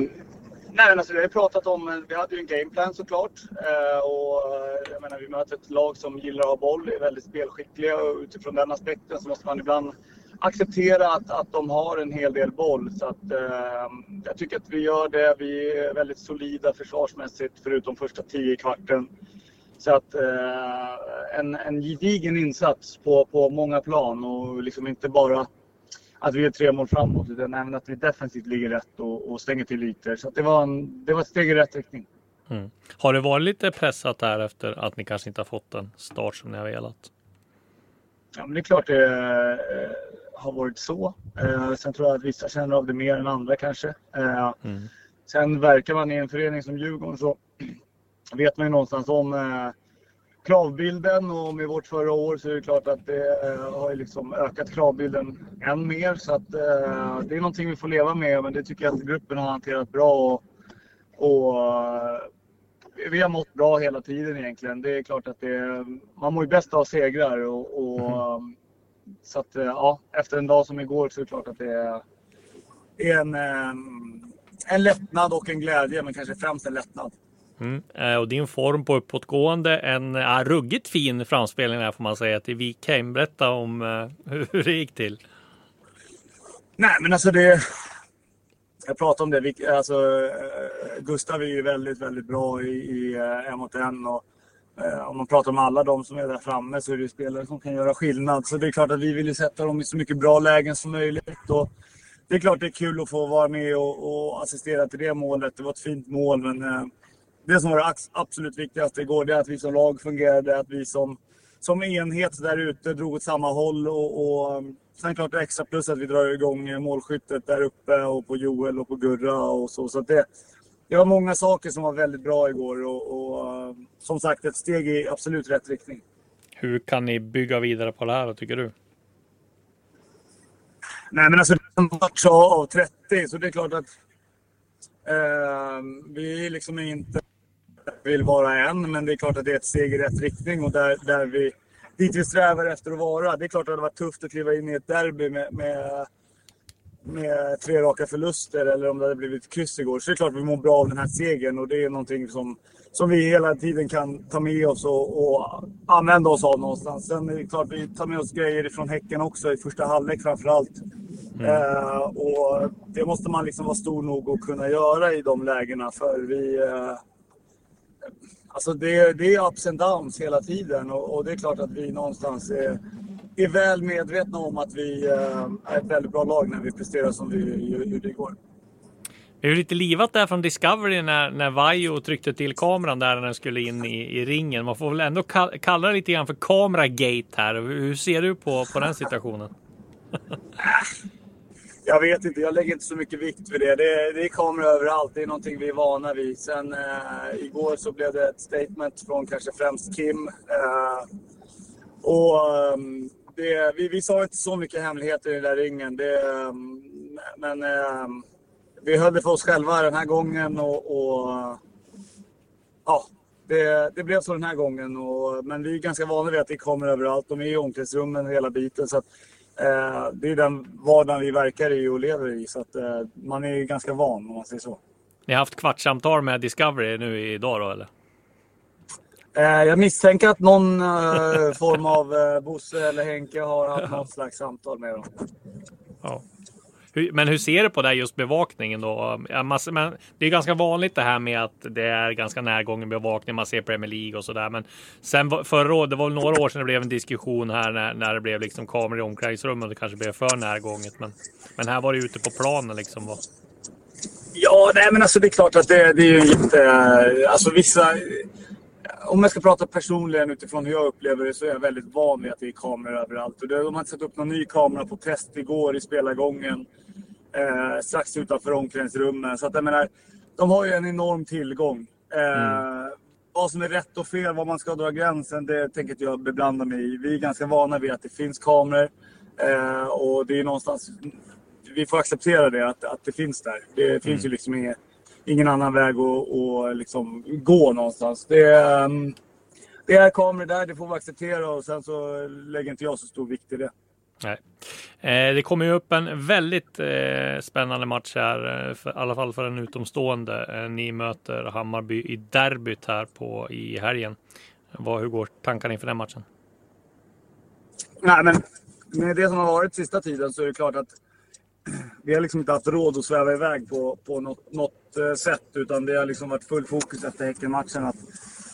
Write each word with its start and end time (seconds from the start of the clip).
nej, 0.71 0.91
alltså, 0.91 1.13
vi 1.13 1.21
har 1.21 1.27
pratat 1.27 1.67
om, 1.67 1.87
eh, 1.87 1.95
vi 2.07 2.15
hade 2.15 2.35
ju 2.35 2.41
en 2.41 2.47
gameplan 2.47 2.93
såklart. 2.93 3.41
Eh, 3.51 3.99
och, 4.05 4.55
eh, 4.55 4.91
jag 4.91 5.01
menar, 5.01 5.19
vi 5.19 5.27
möter 5.29 5.55
ett 5.55 5.69
lag 5.69 5.97
som 5.97 6.19
gillar 6.19 6.43
att 6.43 6.49
ha 6.49 6.57
boll, 6.57 6.89
är 6.89 6.99
väldigt 6.99 7.23
spelskickliga 7.23 7.95
och 7.95 8.17
utifrån 8.17 8.55
den 8.55 8.71
aspekten 8.71 9.19
så 9.19 9.29
måste 9.29 9.45
man 9.45 9.59
ibland 9.59 9.93
acceptera 10.39 11.07
att, 11.07 11.31
att 11.31 11.51
de 11.51 11.69
har 11.69 11.97
en 11.97 12.11
hel 12.11 12.33
del 12.33 12.51
boll. 12.51 12.91
Så 12.91 13.05
att, 13.05 13.31
eh, 13.31 13.89
jag 14.25 14.37
tycker 14.37 14.57
att 14.57 14.69
vi 14.69 14.81
gör 14.81 15.09
det. 15.09 15.35
Vi 15.39 15.77
är 15.77 15.93
väldigt 15.93 16.19
solida 16.19 16.73
försvarsmässigt 16.73 17.53
förutom 17.63 17.95
första 17.95 18.23
tio 18.23 18.53
i 18.53 18.57
kvarten. 18.57 19.09
Så 19.77 19.95
att 19.95 20.15
eh, 20.15 21.39
en, 21.39 21.55
en 21.55 21.81
gedigen 21.81 22.37
insats 22.37 22.97
på, 22.97 23.25
på 23.25 23.49
många 23.49 23.81
plan 23.81 24.23
och 24.23 24.63
liksom 24.63 24.87
inte 24.87 25.09
bara 25.09 25.47
att 26.19 26.35
vi 26.35 26.45
är 26.45 26.51
tre 26.51 26.71
mål 26.71 26.87
framåt 26.87 27.29
utan 27.29 27.53
även 27.53 27.75
att 27.75 27.89
vi 27.89 27.95
defensivt 27.95 28.47
ligger 28.47 28.69
rätt 28.69 28.99
och, 28.99 29.31
och 29.31 29.41
stänger 29.41 29.65
till 29.65 29.83
ytor. 29.83 30.15
Så 30.15 30.27
att 30.27 30.35
det, 30.35 30.41
var 30.41 30.63
en, 30.63 31.05
det 31.05 31.13
var 31.13 31.21
ett 31.21 31.27
steg 31.27 31.49
i 31.49 31.55
rätt 31.55 31.75
riktning. 31.75 32.07
Mm. 32.49 32.71
Har 32.97 33.13
det 33.13 33.21
varit 33.21 33.43
lite 33.43 33.71
pressat 33.71 34.19
där 34.19 34.39
efter 34.39 34.85
att 34.85 34.97
ni 34.97 35.05
kanske 35.05 35.29
inte 35.29 35.41
har 35.41 35.45
fått 35.45 35.71
den 35.71 35.91
start 35.97 36.35
som 36.35 36.51
ni 36.51 36.57
har 36.57 36.65
velat? 36.65 37.11
Ja, 38.37 38.45
men 38.45 38.53
det 38.53 38.59
är 38.59 38.63
klart 38.63 38.87
det 38.87 39.05
eh, 39.05 39.91
har 40.35 40.51
varit 40.51 40.77
så. 40.77 41.13
Eh, 41.39 41.73
sen 41.73 41.93
tror 41.93 42.07
jag 42.07 42.17
att 42.17 42.23
vissa 42.23 42.49
känner 42.49 42.75
av 42.75 42.85
det 42.85 42.93
mer 42.93 43.15
än 43.15 43.27
andra 43.27 43.55
kanske. 43.55 43.87
Eh, 44.17 44.53
Mm. 44.63 44.81
Sen 45.31 45.59
verkar 45.59 45.93
man 45.93 46.11
i 46.11 46.15
en 46.15 46.29
förening 46.29 46.63
som 46.63 46.77
Djurgården 46.77 47.17
så 47.17 47.37
vet 48.35 48.57
man 48.57 48.67
ju 48.67 48.71
någonstans 48.71 49.09
om 49.09 49.33
eh, 49.33 49.69
kravbilden 50.45 51.31
och 51.31 51.55
med 51.55 51.67
vårt 51.67 51.87
förra 51.87 52.11
år 52.11 52.37
så 52.37 52.49
är 52.49 52.53
det 52.53 52.61
klart 52.61 52.87
att 52.87 53.05
det 53.05 53.47
eh, 53.47 53.79
har 53.79 53.89
ju 53.89 53.95
liksom 53.95 54.33
ökat 54.33 54.71
kravbilden 54.71 55.39
än 55.61 55.87
mer. 55.87 56.15
Så 56.15 56.33
att 56.33 56.53
eh, 56.53 57.19
det 57.23 57.35
är 57.35 57.41
någonting 57.41 57.69
vi 57.69 57.75
får 57.75 57.87
leva 57.87 58.15
med 58.15 58.43
men 58.43 58.53
det 58.53 58.63
tycker 58.63 58.85
jag 58.85 58.93
att 58.93 59.01
gruppen 59.01 59.37
har 59.37 59.49
hanterat 59.49 59.91
bra. 59.91 60.13
Och, 60.13 60.43
och 61.17 61.59
eh, 61.59 62.19
vi 63.11 63.21
har 63.21 63.29
mått 63.29 63.53
bra 63.53 63.77
hela 63.77 64.01
tiden 64.01 64.37
egentligen. 64.37 64.81
Det 64.81 64.97
är 64.97 65.03
klart 65.03 65.27
att 65.27 65.39
det, 65.39 65.85
man 66.15 66.33
mår 66.33 66.43
ju 66.43 66.49
bäst 66.49 66.73
av 66.73 66.83
segrar. 66.83 67.37
Och, 67.37 67.77
och, 67.77 68.41
Så 69.23 69.39
att 69.39 69.55
eh, 69.55 69.63
ja, 69.63 69.99
efter 70.13 70.37
en 70.37 70.47
dag 70.47 70.65
som 70.65 70.79
igår 70.79 71.09
så 71.09 71.21
är 71.21 71.25
det 71.25 71.29
klart 71.29 71.47
att 71.47 71.57
det 71.57 71.71
är, 71.71 72.01
en, 73.19 73.35
eh, 73.35 73.69
en 74.67 74.83
lättnad 74.83 75.33
och 75.33 75.49
en 75.49 75.59
glädje, 75.59 76.01
men 76.03 76.13
kanske 76.13 76.35
främst 76.35 76.65
en 76.65 76.73
lättnad. 76.73 77.13
Mm. 77.59 77.83
Eh, 77.93 78.15
Och 78.15 78.27
din 78.27 78.47
form 78.47 78.85
på 78.85 78.95
uppåtgående, 78.95 79.77
en 79.77 80.13
ja, 80.13 80.43
ruggigt 80.45 80.87
fin 80.87 81.25
framspelning 81.25 81.79
där 81.79 81.91
får 81.91 82.03
man 82.03 82.15
säga 82.15 82.39
till 82.39 82.55
Wikheim. 82.55 83.13
Berätta 83.13 83.49
om 83.49 83.81
eh, 83.81 84.31
hur 84.51 84.63
det 84.63 84.71
gick 84.71 84.91
till. 84.95 85.19
Nej, 86.75 86.95
men 87.01 87.13
alltså 87.13 87.31
det... 87.31 87.59
Jag 88.87 88.97
pratade 88.97 89.23
om 89.23 89.29
det. 89.29 89.39
Vi- 89.39 89.67
Alltså, 89.67 89.93
eh, 90.25 91.01
Gustav 91.03 91.41
är 91.41 91.45
ju 91.45 91.61
väldigt, 91.61 92.01
väldigt 92.01 92.25
bra 92.27 92.61
i, 92.61 92.67
i 92.69 93.15
eh, 93.15 93.51
en 93.53 93.59
mot 93.59 93.75
en. 93.75 94.07
Och, 94.07 94.15
eh, 94.15 94.34
Eh, 94.81 95.09
om 95.09 95.17
man 95.17 95.27
pratar 95.27 95.51
om 95.51 95.57
alla 95.57 95.83
de 95.83 96.03
som 96.03 96.17
är 96.17 96.27
där 96.27 96.37
framme 96.37 96.81
så 96.81 96.93
är 96.93 96.97
det 96.97 97.03
ju 97.03 97.09
spelare 97.09 97.45
som 97.45 97.59
kan 97.59 97.73
göra 97.73 97.93
skillnad. 97.93 98.47
Så 98.47 98.57
det 98.57 98.67
är 98.67 98.71
klart 98.71 98.91
att 98.91 98.99
vi 98.99 99.13
vill 99.13 99.27
ju 99.27 99.33
sätta 99.33 99.65
dem 99.65 99.81
i 99.81 99.83
så 99.83 99.97
mycket 99.97 100.17
bra 100.17 100.39
lägen 100.39 100.75
som 100.75 100.91
möjligt. 100.91 101.49
Och 101.49 101.69
det 102.27 102.35
är 102.35 102.39
klart 102.39 102.59
det 102.59 102.65
är 102.65 102.71
kul 102.71 103.01
att 103.01 103.09
få 103.09 103.27
vara 103.27 103.47
med 103.47 103.77
och, 103.77 104.07
och 104.07 104.43
assistera 104.43 104.87
till 104.87 104.99
det 104.99 105.13
målet. 105.13 105.57
Det 105.57 105.63
var 105.63 105.71
ett 105.71 105.79
fint 105.79 106.07
mål, 106.07 106.41
men 106.41 106.61
eh, 106.61 106.85
det 107.47 107.59
som 107.59 107.69
var 107.69 107.77
det 107.77 107.93
absolut 108.11 108.57
viktigaste 108.57 109.01
igår, 109.01 109.25
det 109.25 109.33
är 109.33 109.39
att 109.39 109.47
vi 109.47 109.57
som 109.57 109.73
lag 109.73 110.01
fungerade, 110.01 110.59
att 110.59 110.69
vi 110.69 110.85
som, 110.85 111.17
som 111.59 111.83
enhet 111.83 112.41
där 112.41 112.57
ute 112.57 112.93
drog 112.93 113.13
åt 113.13 113.23
samma 113.23 113.51
håll 113.51 113.87
och, 113.87 114.21
och 114.21 114.55
eh, 114.55 114.61
sen 115.01 115.15
klart 115.15 115.31
det 115.31 115.41
extra 115.41 115.65
plus 115.65 115.89
att 115.89 115.99
vi 115.99 116.05
drar 116.05 116.33
igång 116.33 116.83
målskyttet 116.83 117.47
där 117.47 117.61
uppe 117.61 118.01
och 118.01 118.27
på 118.27 118.37
Joel 118.37 118.79
och 118.79 118.87
på 118.87 118.95
Gurra 118.95 119.39
och 119.39 119.69
så. 119.69 119.87
så 119.87 119.99
att 119.99 120.07
det, 120.07 120.25
det 120.87 120.95
var 120.95 121.05
många 121.05 121.35
saker 121.35 121.69
som 121.69 121.83
var 121.83 121.93
väldigt 121.93 122.21
bra 122.21 122.49
igår 122.49 122.85
och, 122.85 123.11
och 123.11 123.75
som 123.99 124.19
sagt 124.19 124.45
ett 124.45 124.55
steg 124.55 124.87
i 124.87 125.07
absolut 125.07 125.49
rätt 125.49 125.69
riktning. 125.69 126.01
Hur 126.55 126.79
kan 126.79 127.05
ni 127.05 127.19
bygga 127.19 127.59
vidare 127.59 127.91
på 127.91 128.05
det 128.05 128.11
här 128.11 128.33
tycker 128.33 128.55
du? 128.55 128.71
Nej 131.11 131.29
men 131.29 131.39
alltså 131.39 131.53
det 131.53 131.61
är 131.75 131.81
en 131.81 131.89
match 132.01 132.25
av 132.25 132.65
30 132.65 133.27
så 133.27 133.37
det 133.37 133.47
är 133.47 133.51
klart 133.51 133.73
att 133.73 133.85
eh, 135.07 135.81
vi 136.15 136.49
liksom 136.49 136.79
inte 136.79 137.21
vill 138.03 138.23
vara 138.23 138.69
än 138.69 138.91
men 138.91 139.05
det 139.05 139.11
är 139.11 139.17
klart 139.17 139.37
att 139.37 139.45
det 139.45 139.51
är 139.51 139.55
ett 139.55 139.65
steg 139.65 139.93
i 139.93 139.97
rätt 139.97 140.21
riktning 140.21 140.63
och 140.63 140.71
där, 140.71 140.97
där 141.05 141.25
vi 141.25 141.51
dit 141.97 142.15
vi 142.15 142.25
strävar 142.25 142.65
efter 142.65 142.91
att 142.91 142.99
vara. 142.99 143.37
Det 143.37 143.45
är 143.45 143.49
klart 143.49 143.61
att 143.61 143.65
det 143.65 143.71
hade 143.71 143.81
varit 143.81 143.95
tufft 143.95 144.23
att 144.23 144.31
kliva 144.31 144.53
in 144.53 144.69
i 144.69 144.73
ett 144.73 144.87
derby 144.87 145.29
med, 145.29 145.53
med 145.53 146.07
med 147.05 147.59
tre 147.61 147.81
raka 147.81 148.07
förluster 148.07 148.65
eller 148.65 148.89
om 148.89 148.97
det 148.97 149.05
hade 149.05 149.15
blivit 149.15 149.49
kryss 149.49 149.79
igår. 149.79 149.99
Så 149.99 150.11
det 150.11 150.13
är 150.13 150.15
klart 150.15 150.33
vi 150.33 150.43
mår 150.43 150.57
bra 150.57 150.75
av 150.75 150.89
den 150.89 150.97
här 150.97 151.07
segern 151.07 151.59
och 151.59 151.67
det 151.67 151.83
är 151.83 151.89
någonting 151.89 152.27
som, 152.27 152.57
som 152.91 153.09
vi 153.09 153.29
hela 153.29 153.55
tiden 153.55 153.89
kan 153.89 154.23
ta 154.23 154.39
med 154.39 154.67
oss 154.67 154.85
och, 154.85 155.33
och 155.33 155.63
använda 155.85 156.29
oss 156.29 156.43
av 156.43 156.59
någonstans. 156.59 157.07
Sen 157.07 157.29
är 157.29 157.35
det 157.35 157.47
klart 157.47 157.65
att 157.65 157.79
vi 157.79 157.87
tar 157.87 158.05
med 158.05 158.19
oss 158.19 158.31
grejer 158.31 158.69
från 158.69 158.89
Häcken 158.89 159.21
också 159.21 159.53
i 159.53 159.57
första 159.57 159.85
halvlek 159.85 160.21
framförallt. 160.21 160.71
Mm. 161.39 161.45
Eh, 161.45 161.97
och 161.97 162.69
det 162.87 163.05
måste 163.05 163.29
man 163.29 163.45
liksom 163.45 163.65
vara 163.65 163.75
stor 163.75 164.01
nog 164.01 164.29
att 164.29 164.41
kunna 164.41 164.69
göra 164.69 165.13
i 165.13 165.21
de 165.21 165.43
lägena 165.43 165.91
för 165.91 166.19
vi... 166.19 166.55
Eh, 166.55 166.97
alltså 168.47 168.73
det, 168.73 169.13
det 169.13 169.35
är 169.35 169.47
ups 169.47 169.67
and 169.67 169.79
downs 169.79 170.21
hela 170.21 170.41
tiden 170.41 170.91
och, 170.91 171.15
och 171.15 171.25
det 171.25 171.31
är 171.31 171.37
klart 171.37 171.59
att 171.59 171.71
vi 171.71 171.91
någonstans 171.91 172.51
är 172.51 172.79
är 173.43 173.49
väl 173.49 173.81
medvetna 173.81 174.37
om 174.37 174.57
att 174.57 174.73
vi 174.73 175.05
eh, 175.05 175.73
är 175.73 175.77
ett 175.77 175.85
väldigt 175.85 176.11
bra 176.11 176.23
lag 176.23 176.49
när 176.49 176.59
vi 176.59 176.71
presterar 176.71 177.11
som 177.11 177.29
vi 177.29 177.87
gjorde 177.91 178.09
igår. 178.09 178.35
Det 179.41 179.47
är 179.47 179.55
lite 179.55 179.75
livat 179.75 180.13
där 180.13 180.27
från 180.27 180.41
Discovery 180.41 181.01
när, 181.01 181.31
när 181.31 181.49
Vajo 181.49 181.99
tryckte 181.99 182.33
till 182.33 182.55
kameran 182.55 182.99
där 182.99 183.15
när 183.15 183.21
den 183.21 183.33
skulle 183.33 183.61
in 183.61 183.85
i, 183.85 184.19
i 184.19 184.25
ringen. 184.25 184.65
Man 184.65 184.75
får 184.75 184.89
väl 184.89 184.99
ändå 184.99 185.23
kalla 185.61 185.87
det 185.87 185.93
lite 185.93 186.11
grann 186.11 186.27
för 186.27 186.35
kameragate 186.39 187.27
här. 187.35 187.55
Hur 187.55 187.95
ser 187.95 188.21
du 188.21 188.35
på, 188.35 188.65
på 188.73 188.79
den 188.79 188.95
situationen? 188.95 189.49
jag 191.85 192.01
vet 192.01 192.25
inte, 192.25 192.41
jag 192.41 192.53
lägger 192.53 192.73
inte 192.73 192.85
så 192.85 192.95
mycket 192.95 193.19
vikt 193.19 193.51
vid 193.51 193.59
det. 193.59 193.75
Det, 193.75 194.11
det 194.13 194.25
är 194.25 194.29
kameror 194.29 194.67
överallt, 194.67 195.11
det 195.15 195.23
är 195.23 195.27
någonting 195.27 195.59
vi 195.59 195.69
är 195.69 195.73
vana 195.73 196.13
vid. 196.13 196.37
Sen 196.39 196.73
eh, 196.73 196.79
igår 197.39 197.75
så 197.75 197.91
blev 197.91 198.13
det 198.13 198.29
ett 198.29 198.41
statement 198.41 199.05
från 199.05 199.27
kanske 199.27 199.51
främst 199.57 199.95
Kim. 199.95 200.27
Eh, 200.27 201.17
och 202.01 202.73
um, 202.73 203.09
det, 203.35 203.73
vi, 203.75 203.87
vi 203.87 204.01
sa 204.01 204.23
inte 204.23 204.35
så 204.35 204.55
mycket 204.55 204.81
hemligheter 204.81 205.29
i 205.29 205.33
den 205.33 205.43
där 205.43 205.55
ringen. 205.55 205.97
Det, 205.97 206.21
ehm, 206.21 206.81
men 207.37 207.63
ehm, 207.63 208.23
vi 208.81 208.97
höll 208.97 209.13
det 209.13 209.21
för 209.21 209.29
oss 209.29 209.43
själva 209.43 209.81
den 209.81 209.93
här 209.93 210.05
gången 210.05 210.59
och, 210.59 210.77
och 210.77 211.57
ja, 212.85 213.05
det, 213.47 213.95
det, 213.95 214.03
blev 214.03 214.21
så 214.21 214.33
den 214.33 214.43
här 214.43 214.55
gången. 214.55 214.97
Och, 214.97 215.45
men 215.45 215.63
vi 215.63 215.75
är 215.75 215.79
ganska 215.79 216.05
vana 216.05 216.31
vid 216.31 216.39
att 216.39 216.47
det 216.47 216.57
kommer 216.57 216.87
överallt. 216.87 217.25
De 217.29 217.41
är 217.41 217.45
i 217.45 217.57
omklädningsrummen 217.57 218.27
hela 218.27 218.49
biten. 218.49 218.87
Så 218.87 218.97
att, 218.97 219.05
eh, 219.59 220.09
det 220.13 220.29
är 220.29 220.35
den 220.35 220.79
vardagen 220.85 221.21
vi 221.21 221.31
verkar 221.31 221.71
i 221.71 221.87
och 221.87 221.99
lever 221.99 222.33
i. 222.33 222.47
Så 222.47 222.61
att, 222.61 222.75
eh, 222.75 223.01
man 223.13 223.43
är 223.43 223.63
ganska 223.63 223.93
van 223.93 224.29
om 224.29 224.35
man 224.35 224.45
säger 224.45 224.59
så. 224.59 224.79
Ni 225.25 225.33
har 225.33 225.39
haft 225.39 225.55
kvartssamtal 225.55 226.21
med 226.21 226.41
Discovery 226.41 226.97
nu 226.97 227.33
idag 227.33 227.61
då 227.61 227.71
eller? 227.71 227.87
Eh, 229.35 229.63
jag 229.63 229.79
misstänker 229.79 230.29
att 230.29 230.39
någon 230.39 230.81
eh, 230.81 231.51
form 231.59 231.85
av 231.85 232.13
eh, 232.13 232.39
Bosse 232.39 232.89
eller 232.89 233.05
Henke 233.05 233.41
har 233.41 233.69
haft 233.69 233.91
något 233.91 234.09
slags 234.09 234.37
samtal 234.37 234.79
med 234.79 234.93
dem. 234.93 235.03
Ja. 236.01 236.21
Men 237.11 237.27
hur 237.27 237.37
ser 237.37 237.63
du 237.63 237.69
på 237.69 237.81
det 237.81 237.93
just 237.93 238.15
bevakningen 238.15 238.81
då? 238.81 239.21
Men 239.71 239.93
det 240.17 240.25
är 240.25 240.29
ganska 240.29 240.53
vanligt 240.53 240.95
det 240.95 241.01
här 241.01 241.19
med 241.19 241.43
att 241.43 241.51
det 241.61 241.83
är 241.83 242.11
ganska 242.11 242.41
närgången 242.41 242.89
bevakning. 242.89 243.35
Man 243.35 243.45
ser 243.45 243.61
Premier 243.61 243.91
League 243.91 244.17
och 244.17 244.25
så 244.25 244.33
där. 244.33 244.49
Men 244.49 244.63
sen 245.01 245.31
förra 245.43 245.73
året, 245.73 245.89
det 245.89 245.95
var 245.95 246.09
några 246.09 246.41
år 246.41 246.49
sedan 246.49 246.59
det 246.59 246.65
blev 246.65 246.81
en 246.81 246.89
diskussion 246.89 247.49
här 247.49 247.71
när, 247.71 247.93
när 247.93 248.13
det 248.13 248.21
blev 248.21 248.41
liksom 248.41 248.67
kameror 248.67 248.99
i 248.99 249.01
omklädningsrummet. 249.01 249.69
Det 249.69 249.75
kanske 249.75 249.97
blev 249.97 250.11
för 250.11 250.37
närgånget. 250.37 250.99
Men, 250.99 251.13
men 251.57 251.67
här 251.67 251.81
var 251.81 251.93
det 251.93 251.99
ute 251.99 252.19
på 252.19 252.29
planen 252.29 252.75
liksom. 252.75 253.17
Ja, 254.33 254.71
nej 254.75 254.87
men 254.91 255.01
alltså 255.01 255.19
det 255.19 255.27
är 255.27 255.29
klart 255.29 255.55
att 255.55 255.67
det, 255.67 255.93
det 255.93 256.01
är 256.01 256.25
ju 256.25 256.31
inte... 256.31 256.71
Alltså 257.29 257.51
vissa 257.51 257.93
om 259.07 259.21
jag 259.21 259.31
ska 259.31 259.39
prata 259.39 259.67
personligen 259.67 260.31
utifrån 260.31 260.65
hur 260.65 260.73
jag 260.73 260.85
upplever 260.85 261.25
det 261.25 261.33
så 261.33 261.45
är 261.45 261.49
jag 261.49 261.59
väldigt 261.59 261.93
van 261.93 262.21
vid 262.21 262.31
att 262.31 262.39
det 262.39 262.47
är 262.47 262.51
kameror 262.51 262.97
överallt. 262.97 263.41
Och 263.41 263.47
de 263.47 263.75
har 263.75 263.83
satt 263.83 264.01
upp 264.01 264.17
någon 264.17 264.29
ny 264.29 264.45
kamera 264.45 264.85
på 264.85 264.97
test 264.97 265.37
igår 265.37 265.75
i 265.75 265.81
spelargången. 265.81 266.65
Eh, 267.35 267.81
strax 267.81 268.17
utanför 268.17 268.51
omklädningsrummen. 268.51 269.37
Så 269.37 269.47
att 269.47 269.53
jag 269.53 269.63
menar, 269.63 269.89
de 270.35 270.49
har 270.49 270.65
ju 270.65 270.71
en 270.71 270.85
enorm 270.85 271.25
tillgång. 271.25 271.87
Eh, 272.15 272.71
mm. 272.71 272.91
Vad 273.33 273.51
som 273.51 273.61
är 273.61 273.69
rätt 273.69 273.97
och 273.97 274.07
fel, 274.07 274.35
var 274.35 274.45
man 274.45 274.59
ska 274.59 274.75
dra 274.75 274.89
gränsen, 274.89 275.45
det 275.45 275.69
tänker 275.69 275.93
inte 275.93 276.03
jag 276.03 276.19
beblanda 276.19 276.65
mig 276.65 276.93
i. 276.93 276.97
Vi 276.97 277.13
är 277.15 277.19
ganska 277.19 277.47
vana 277.47 277.79
vid 277.79 277.91
att 277.91 278.01
det 278.01 278.13
finns 278.13 278.39
kameror. 278.39 278.89
Eh, 279.37 279.87
och 279.87 280.25
det 280.25 280.39
är 280.39 280.43
någonstans... 280.43 280.91
Vi 281.75 281.85
får 281.85 281.99
acceptera 281.99 282.49
det, 282.49 282.67
att, 282.67 282.83
att 282.83 283.03
det 283.03 283.11
finns 283.11 283.41
där. 283.41 283.59
Det 283.75 283.89
mm. 283.89 284.01
finns 284.01 284.25
ju 284.25 284.29
liksom 284.29 284.53
inget 284.53 284.77
ingen 285.25 285.47
annan 285.47 285.73
väg 285.73 285.95
att, 285.95 286.29
att 286.29 286.77
liksom 286.77 287.23
gå 287.27 287.73
någonstans. 287.73 288.25
Det 288.25 288.43
är, 288.43 288.85
ehm, 288.85 289.13
det 289.87 289.93
är 289.93 290.09
kameror 290.09 290.45
där, 290.45 290.65
det 290.65 290.75
får 290.75 290.87
vi 290.87 290.93
acceptera 290.93 291.49
och 291.49 291.65
sen 291.65 291.83
så 291.83 292.27
lägger 292.27 292.71
inte 292.71 292.83
jag 292.83 292.99
så 292.99 293.07
stor 293.07 293.27
vikt 293.27 293.53
i 293.53 293.57
det. 293.57 293.69
Nej. 294.23 294.37
Eh, 294.99 295.35
det 295.35 295.41
kommer 295.41 295.65
ju 295.65 295.71
upp 295.71 295.91
en 295.91 296.27
väldigt 296.27 296.79
eh, 296.79 297.39
spännande 297.41 297.85
match 297.85 298.15
här, 298.15 298.73
för, 298.73 298.89
i 298.89 298.93
alla 298.95 299.15
fall 299.15 299.33
för 299.33 299.43
en 299.43 299.59
utomstående. 299.59 300.63
Eh, 300.63 300.69
ni 300.69 300.91
möter 300.91 301.43
Hammarby 301.43 302.01
i 302.01 302.15
derbyt 302.15 302.85
här 302.85 303.05
på, 303.05 303.47
i 303.49 303.79
helgen. 303.79 304.15
Vad, 304.71 305.01
hur 305.01 305.07
går 305.07 305.29
tankarna 305.41 305.73
inför 305.73 305.87
den 305.87 305.97
matchen? 305.97 306.23
Nej, 308.01 308.23
men 308.23 308.35
med 308.93 309.15
det 309.15 309.27
som 309.27 309.37
har 309.37 309.45
varit 309.45 309.75
sista 309.75 310.01
tiden 310.01 310.33
så 310.33 310.41
är 310.41 310.45
det 310.45 310.53
klart 310.53 310.75
att 310.75 310.89
vi 312.03 312.13
har 312.13 312.21
liksom 312.21 312.39
inte 312.39 312.51
haft 312.51 312.67
råd 312.67 312.97
att 312.97 313.05
sväva 313.05 313.33
iväg 313.33 313.69
på, 313.69 313.97
på 314.05 314.21
något, 314.21 314.53
något 314.53 314.97
eh, 314.97 315.13
sätt. 315.13 315.49
Utan 315.53 315.85
det 315.85 315.97
har 315.97 316.05
liksom 316.05 316.29
varit 316.29 316.43
full 316.43 316.65
fokus 316.65 317.03
efter 317.03 317.25
Häckenmatchen 317.25 317.85
att, 317.85 317.95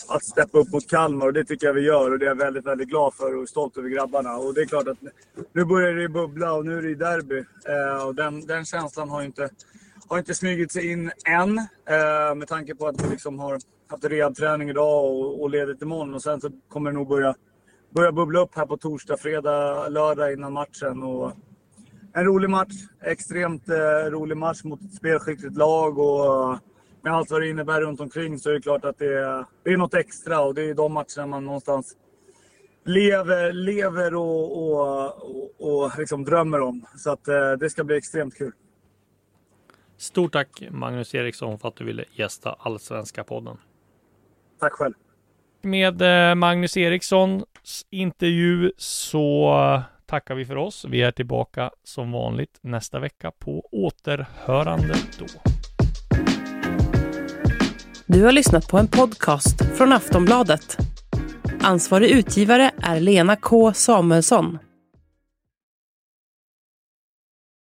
att 0.07 0.23
steppa 0.23 0.57
upp 0.57 0.71
mot 0.71 0.89
Kalmar. 0.89 1.25
Och 1.25 1.33
det 1.33 1.43
tycker 1.43 1.67
jag 1.67 1.73
vi 1.73 1.81
gör 1.81 2.11
och 2.11 2.19
det 2.19 2.25
är 2.25 2.27
jag 2.27 2.35
väldigt, 2.35 2.65
väldigt 2.65 2.89
glad 2.89 3.13
för 3.13 3.35
och 3.35 3.49
stolt 3.49 3.77
över 3.77 3.89
grabbarna. 3.89 4.37
Och 4.37 4.53
det 4.53 4.61
är 4.61 4.65
klart 4.65 4.87
att 4.87 4.97
nu 5.53 5.65
börjar 5.65 5.93
det 5.93 6.09
bubbla 6.09 6.53
och 6.53 6.65
nu 6.65 6.77
är 6.77 6.81
det 6.81 6.95
derby. 6.95 7.37
Eh, 7.65 8.07
och 8.07 8.15
den, 8.15 8.45
den 8.45 8.65
känslan 8.65 9.09
har 9.09 9.23
inte, 9.23 9.49
har 10.07 10.17
inte 10.17 10.33
smugit 10.33 10.71
sig 10.71 10.91
in 10.91 11.11
än. 11.25 11.57
Eh, 11.57 12.35
med 12.35 12.47
tanke 12.47 12.75
på 12.75 12.87
att 12.87 13.05
vi 13.05 13.09
liksom 13.09 13.39
har 13.39 13.59
haft 13.87 14.05
rehabträning 14.05 14.69
idag 14.69 15.05
och, 15.05 15.41
och 15.41 15.49
ledigt 15.49 15.81
imorgon. 15.81 16.13
Och 16.13 16.23
sen 16.23 16.41
så 16.41 16.49
kommer 16.69 16.91
det 16.91 16.97
nog 16.97 17.07
börja, 17.07 17.35
börja 17.89 18.11
bubbla 18.11 18.39
upp 18.39 18.55
här 18.55 18.65
på 18.65 18.77
torsdag, 18.77 19.17
fredag, 19.17 19.89
lördag 19.89 20.33
innan 20.33 20.53
matchen. 20.53 21.03
Och, 21.03 21.31
en 22.13 22.25
rolig 22.25 22.49
match. 22.49 22.73
Extremt 23.01 23.69
eh, 23.69 24.11
rolig 24.11 24.37
match 24.37 24.63
mot 24.63 24.81
ett 24.81 24.93
spelskickligt 24.93 25.57
lag 25.57 25.99
och 25.99 26.59
med 27.01 27.13
allt 27.13 27.31
vad 27.31 27.41
det 27.41 27.49
innebär 27.49 27.81
runt 27.81 27.99
omkring 27.99 28.39
så 28.39 28.49
är 28.49 28.53
det 28.53 28.61
klart 28.61 28.85
att 28.85 28.97
det 28.97 29.17
är, 29.17 29.45
det 29.63 29.69
är 29.69 29.77
något 29.77 29.93
extra 29.93 30.41
och 30.41 30.55
det 30.55 30.69
är 30.69 30.73
de 30.73 30.93
matcherna 30.93 31.25
man 31.25 31.45
någonstans 31.45 31.95
lever, 32.85 33.53
lever 33.53 34.15
och, 34.15 34.57
och, 34.57 35.07
och, 35.59 35.83
och 35.83 35.91
liksom 35.97 36.23
drömmer 36.23 36.61
om. 36.61 36.85
Så 36.97 37.11
att 37.11 37.27
eh, 37.27 37.51
det 37.51 37.69
ska 37.69 37.83
bli 37.83 37.97
extremt 37.97 38.37
kul. 38.37 38.51
Stort 39.97 40.33
tack 40.33 40.63
Magnus 40.71 41.15
Eriksson 41.15 41.59
för 41.59 41.67
att 41.67 41.75
du 41.75 41.83
ville 41.83 42.05
gästa 42.11 42.55
Allsvenska 42.59 43.23
podden. 43.23 43.57
Tack 44.59 44.73
själv. 44.73 44.93
Med 45.61 46.01
eh, 46.01 46.35
Magnus 46.35 46.77
Erikssons 46.77 47.43
intervju 47.89 48.71
så 48.77 49.83
tackar 50.11 50.35
vi 50.35 50.45
för 50.45 50.55
oss. 50.55 50.85
Vi 50.89 51.01
är 51.01 51.11
tillbaka 51.11 51.71
som 51.83 52.11
vanligt 52.11 52.59
nästa 52.61 52.99
vecka 52.99 53.31
på 53.39 53.69
återhörande 53.71 54.95
då. 55.19 55.25
Du 58.05 58.23
har 58.23 58.31
lyssnat 58.31 58.67
på 58.67 58.77
en 58.77 58.87
podcast 58.87 59.77
från 59.77 59.93
Aftonbladet. 59.93 60.77
Ansvarig 61.61 62.09
utgivare 62.09 62.71
är 62.81 62.99
Lena 62.99 63.35
K 63.35 63.73
Samuelsson. 63.73 64.57